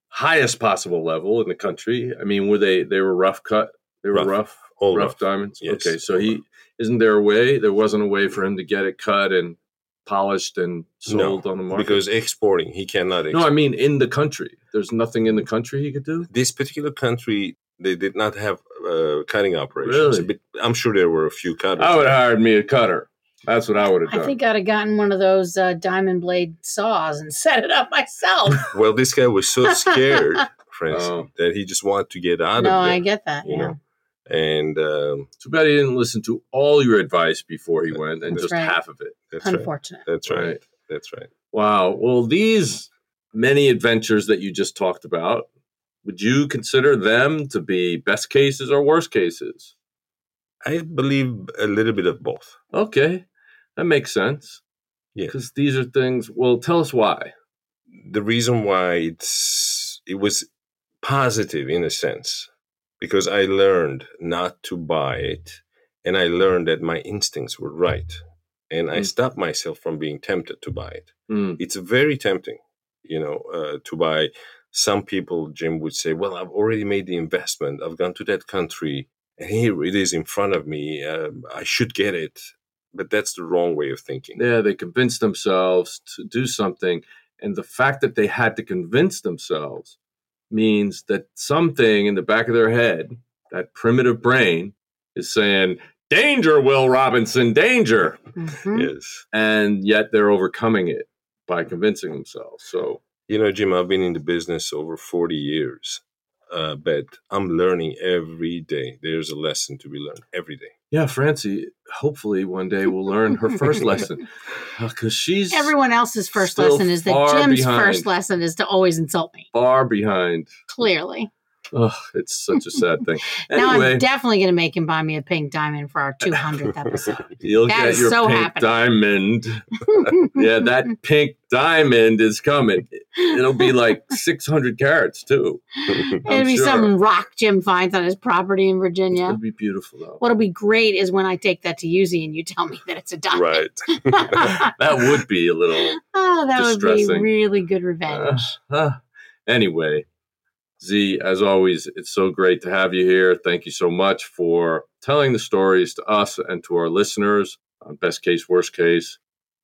highest 0.10 0.60
possible 0.60 1.04
level 1.04 1.42
in 1.42 1.48
the 1.50 1.56
country. 1.56 2.14
I 2.20 2.24
mean, 2.24 2.48
were 2.48 2.58
they 2.58 2.84
they 2.84 3.00
were 3.02 3.16
rough 3.16 3.44
cut? 3.44 3.72
They 4.04 4.10
were 4.10 4.16
Rough. 4.16 4.28
rough, 4.28 4.58
All 4.80 4.96
rough, 4.96 5.10
rough. 5.12 5.20
diamonds. 5.20 5.60
Yes, 5.62 5.86
Okay, 5.86 5.98
so 5.98 6.18
he 6.18 6.42
isn't 6.80 7.00
there 7.00 7.14
a 7.16 7.22
way? 7.22 7.58
There 7.58 7.74
wasn't 7.74 8.04
a 8.04 8.08
way 8.08 8.28
for 8.28 8.44
him 8.46 8.58
to 8.58 8.64
get 8.64 8.86
it 8.86 8.98
cut 8.98 9.32
and 9.32 9.58
polished 10.06 10.58
and 10.58 10.86
sold 11.00 11.44
No, 11.46 11.52
on 11.52 11.58
the 11.58 11.64
market 11.64 11.86
because 11.86 12.08
exporting 12.08 12.72
he 12.72 12.86
cannot. 12.86 13.26
no, 13.26 13.46
I 13.46 13.50
mean 13.50 13.74
in 13.74 13.98
the 14.00 14.08
country. 14.08 14.58
There's 14.74 14.92
nothing 14.92 15.26
in 15.28 15.36
the 15.36 15.44
country 15.44 15.82
he 15.84 15.92
could 15.92 16.06
do. 16.06 16.26
this 16.32 16.52
particular 16.52 16.92
country 16.92 17.58
they 17.80 17.96
did 17.96 18.16
not 18.16 18.36
have 18.36 18.60
uh, 18.90 19.24
cutting 19.28 19.56
operations. 19.56 20.20
Really? 20.20 20.24
But 20.24 20.40
I'm 20.64 20.74
sure 20.74 20.96
there 20.96 21.10
were 21.10 21.26
a 21.28 21.32
few 21.32 21.56
cutters. 21.56 21.84
I 21.86 21.96
would 21.96 22.08
have 22.08 22.16
hired 22.18 22.42
me 22.42 22.54
a 22.56 22.64
cutter. 22.64 23.10
That's 23.46 23.68
what 23.68 23.78
I 23.78 23.88
would 23.90 24.02
have 24.02 24.12
done. 24.12 24.22
I 24.22 24.26
think 24.26 24.44
I'd 24.44 24.56
have 24.56 24.66
gotten 24.66 24.98
one 24.98 25.12
of 25.12 25.20
those 25.20 25.56
uh, 25.58 25.74
diamond 25.74 26.22
blade 26.22 26.56
saws 26.62 27.20
and 27.20 27.34
set 27.46 27.64
it 27.64 27.72
up 27.72 27.90
myself. 27.92 28.54
well, 28.76 28.94
this 28.94 29.14
guy 29.14 29.28
was 29.28 29.48
so 29.48 29.72
scared, 29.74 30.36
Francey, 30.72 31.06
Oh. 31.10 31.28
that 31.38 31.54
he 31.56 31.64
just 31.66 31.84
wanted 31.84 32.10
to 32.12 32.20
get 32.20 32.42
out 32.42 32.64
no, 32.64 32.70
of 32.70 32.86
there. 32.86 32.94
Oh, 32.94 32.96
I 32.96 33.00
get 33.00 33.26
that. 33.26 33.46
you 33.46 33.54
Yeah. 33.58 33.58
know. 33.68 33.80
And 34.30 34.78
um, 34.78 35.28
Too 35.42 35.50
bad 35.50 35.68
he 35.68 35.78
didn't 35.78 35.96
listen 35.96 36.22
to 36.24 36.44
all 36.52 36.84
your 36.84 37.00
advice 37.00 37.42
before 37.44 37.86
he 37.86 37.94
went, 37.94 38.24
and 38.26 38.38
just 38.38 38.52
right. 38.52 38.60
half 38.60 38.90
of 38.90 38.98
it. 39.00 39.14
that's 39.32 39.46
right. 39.46 39.56
Unfortunate. 39.56 40.02
That's 40.06 40.30
right. 40.30 40.40
Right. 40.46 40.64
That's 40.90 41.14
right. 41.14 41.30
Wow. 41.54 41.92
Well, 41.92 42.24
these 42.24 42.90
many 43.34 43.70
adventures 43.70 44.28
that 44.28 44.40
you 44.42 44.52
just 44.52 44.76
talked 44.76 45.06
about, 45.06 45.44
would 46.04 46.20
you 46.22 46.50
consider 46.50 46.98
them 46.98 47.48
to 47.50 47.62
be 47.62 47.96
best 47.96 48.30
cases 48.30 48.70
or 48.70 48.84
worst 48.84 49.12
cases? 49.12 49.76
I 50.66 50.80
believe 50.82 51.34
a 51.60 51.68
little 51.68 51.94
bit 51.94 52.08
of 52.08 52.22
both. 52.22 52.56
Okay, 52.74 53.26
that 53.76 53.86
makes 53.86 54.14
sense. 54.14 54.62
Yeah. 55.16 55.28
Because 55.28 55.52
these 55.56 55.78
are 55.78 55.84
things. 55.86 56.30
Well, 56.34 56.60
tell 56.60 56.80
us 56.80 56.94
why. 56.94 57.34
the 58.12 58.22
reason 58.24 58.64
why 58.64 58.94
it's 58.96 60.02
it 60.08 60.16
was 60.16 60.48
positive 61.02 61.70
in 61.70 61.84
a 61.84 61.90
sense 61.90 62.50
because 63.00 63.28
I 63.28 63.44
learned 63.46 64.06
not 64.20 64.62
to 64.64 64.78
buy 64.78 65.18
it 65.18 65.52
and 66.06 66.18
I 66.18 66.26
learned 66.28 66.68
that 66.68 66.82
my 66.82 67.00
instincts 67.00 67.60
were 67.60 67.74
right 67.74 68.12
and 68.72 68.90
I 68.92 69.00
Mm. 69.00 69.06
stopped 69.06 69.38
myself 69.38 69.80
from 69.80 69.98
being 70.00 70.20
tempted 70.20 70.62
to 70.64 70.72
buy 70.72 70.90
it. 70.90 71.12
Hmm. 71.30 71.54
It's 71.60 71.76
very 71.78 72.18
tempting, 72.18 72.60
you 73.04 73.20
know, 73.20 73.38
uh, 73.54 73.78
to 73.86 73.96
buy. 73.96 74.30
Some 74.72 75.04
people, 75.04 75.50
Jim, 75.60 75.80
would 75.80 75.96
say, 75.96 76.14
"Well, 76.14 76.36
I've 76.36 76.50
already 76.60 76.84
made 76.84 77.08
the 77.08 77.18
investment. 77.18 77.82
I've 77.84 77.98
gone 77.98 78.14
to 78.16 78.26
that 78.26 78.48
country, 78.48 79.10
here 79.40 79.84
it 79.84 79.96
is 79.96 80.14
in 80.14 80.24
front 80.26 80.54
of 80.56 80.68
me. 80.68 81.04
Um, 81.04 81.44
I 81.54 81.64
should 81.64 81.94
get 81.94 82.16
it." 82.16 82.40
But 82.94 83.10
that's 83.10 83.34
the 83.34 83.44
wrong 83.44 83.76
way 83.76 83.92
of 83.92 84.00
thinking. 84.00 84.38
Yeah, 84.42 84.62
they 84.62 84.74
convinced 84.74 85.20
themselves 85.20 86.02
to 86.16 86.24
do 86.24 86.48
something, 86.48 87.04
and 87.42 87.56
the 87.56 87.64
fact 87.64 88.02
that 88.02 88.16
they 88.16 88.28
had 88.28 88.56
to 88.56 88.64
convince 88.64 89.22
themselves 89.22 89.98
means 90.50 91.04
that 91.08 91.28
something 91.36 92.06
in 92.08 92.16
the 92.16 92.22
back 92.22 92.48
of 92.48 92.54
their 92.56 92.70
head, 92.72 93.18
that 93.52 93.74
primitive 93.74 94.22
brain, 94.22 94.74
is 95.16 95.32
saying, 95.34 95.78
"Danger, 96.10 96.60
Will 96.62 96.90
Robinson, 96.90 97.54
danger." 97.54 98.18
Mhm. 98.36 98.82
Yes. 98.82 99.26
and 99.34 99.86
yet 99.86 100.12
they're 100.12 100.30
overcoming 100.32 100.88
it 100.88 101.08
by 101.48 101.64
convincing 101.64 102.12
themselves. 102.14 102.64
So 102.64 103.02
You 103.30 103.38
know, 103.38 103.52
Jim, 103.52 103.74
I've 103.74 103.90
been 103.90 104.02
in 104.02 104.14
the 104.14 104.22
business 104.22 104.72
over 104.72 104.96
40 104.96 105.36
years, 105.36 106.02
uh, 106.54 106.76
but 106.76 107.06
I'm 107.30 107.50
learning 107.50 107.96
every 108.02 108.62
day. 108.62 109.00
There's 109.02 109.30
a 109.30 109.36
lesson 109.36 109.78
to 109.80 109.90
be 109.90 109.98
learned 110.00 110.24
every 110.34 110.56
day. 110.58 110.72
yeah, 110.92 111.06
Francey, 111.06 111.66
hopefully 111.94 112.46
one 112.46 112.70
day 112.70 112.88
will 112.88 113.06
learn 113.06 113.36
her 113.36 113.50
first 113.50 113.84
lesson 113.92 114.28
because 114.80 115.14
she's 115.14 115.54
Everyone 115.54 115.92
else's 115.92 116.30
first 116.30 116.58
lesson 116.58 116.90
is 116.90 117.04
that 117.04 117.32
Jim's 117.34 117.60
behind. 117.60 117.84
first 117.84 118.06
lesson 118.06 118.42
is 118.42 118.56
to 118.56 118.66
always 118.66 118.98
insult 118.98 119.34
me. 119.34 119.48
far 119.54 119.86
behind. 119.86 120.48
Clearly. 120.68 121.30
Ugh, 121.74 121.92
it's 122.14 122.36
such 122.36 122.66
a 122.66 122.72
sad 122.72 123.06
thing. 123.06 123.18
now 123.50 123.72
Anyway, 123.72 123.94
I'm 123.94 123.98
definitely 123.98 124.38
going 124.38 124.50
to 124.50 124.54
make 124.54 124.76
him 124.76 124.86
buy 124.86 125.02
me 125.02 125.18
a 125.18 125.22
pink 125.22 125.52
diamond 125.52 125.92
for 125.92 126.02
our 126.02 126.16
200th 126.22 126.78
episode. 126.78 127.24
you'll 127.40 127.68
that 127.68 127.86
get 127.86 127.98
your 127.98 128.10
so 128.10 128.28
pink 128.28 128.40
happening. 128.40 129.42
diamond. 129.42 129.46
yeah, 130.36 130.60
that 130.60 130.86
pink 131.02 131.38
diamond 131.50 132.22
is 132.22 132.42
coming. 132.42 132.88
It'll 133.18 133.54
be 133.54 133.72
like 133.72 134.04
600 134.12 134.78
carats 134.78 135.24
too. 135.24 135.62
It'll 135.88 136.46
be 136.46 136.58
sure. 136.58 136.66
some 136.66 136.98
rock 136.98 137.30
Jim 137.36 137.62
finds 137.62 137.96
on 137.96 138.04
his 138.04 138.16
property 138.16 138.70
in 138.70 138.80
Virginia. 138.80 139.26
It'll 139.26 139.38
be 139.38 139.52
beautiful 139.52 140.00
though. 140.00 140.16
What'll 140.20 140.38
be 140.38 140.50
great 140.50 140.96
is 140.96 141.12
when 141.12 141.26
I 141.26 141.36
take 141.36 141.64
that 141.64 141.78
to 141.80 141.88
Yuzi 141.88 142.24
and 142.26 142.36
you 142.36 142.44
tell 142.44 142.68
me 142.68 142.80
that 142.88 142.98
it's 142.98 143.12
a 143.12 143.18
diamond. 143.18 143.42
right. 143.42 143.80
that 144.80 144.96
would 144.98 145.28
be 145.28 145.48
a 145.48 145.54
little 145.54 146.00
oh, 146.14 146.46
that 146.48 146.62
would 146.62 146.96
be 146.96 147.06
really 147.08 147.62
good 147.62 147.84
revenge. 147.84 148.42
Uh, 148.70 148.76
uh, 148.76 148.92
anyway, 149.48 150.06
Z, 150.84 151.20
as 151.24 151.42
always, 151.42 151.88
it's 151.96 152.12
so 152.12 152.30
great 152.30 152.62
to 152.62 152.70
have 152.70 152.94
you 152.94 153.06
here. 153.06 153.36
Thank 153.36 153.66
you 153.66 153.72
so 153.72 153.90
much 153.90 154.26
for 154.26 154.86
telling 155.02 155.34
the 155.34 155.40
stories 155.40 155.94
to 155.96 156.04
us 156.04 156.38
and 156.38 156.64
to 156.66 156.76
our 156.76 156.90
listeners 156.90 157.58
on 157.82 157.96
Best 157.96 158.22
Case, 158.22 158.48
Worst 158.48 158.76
Case. 158.76 159.18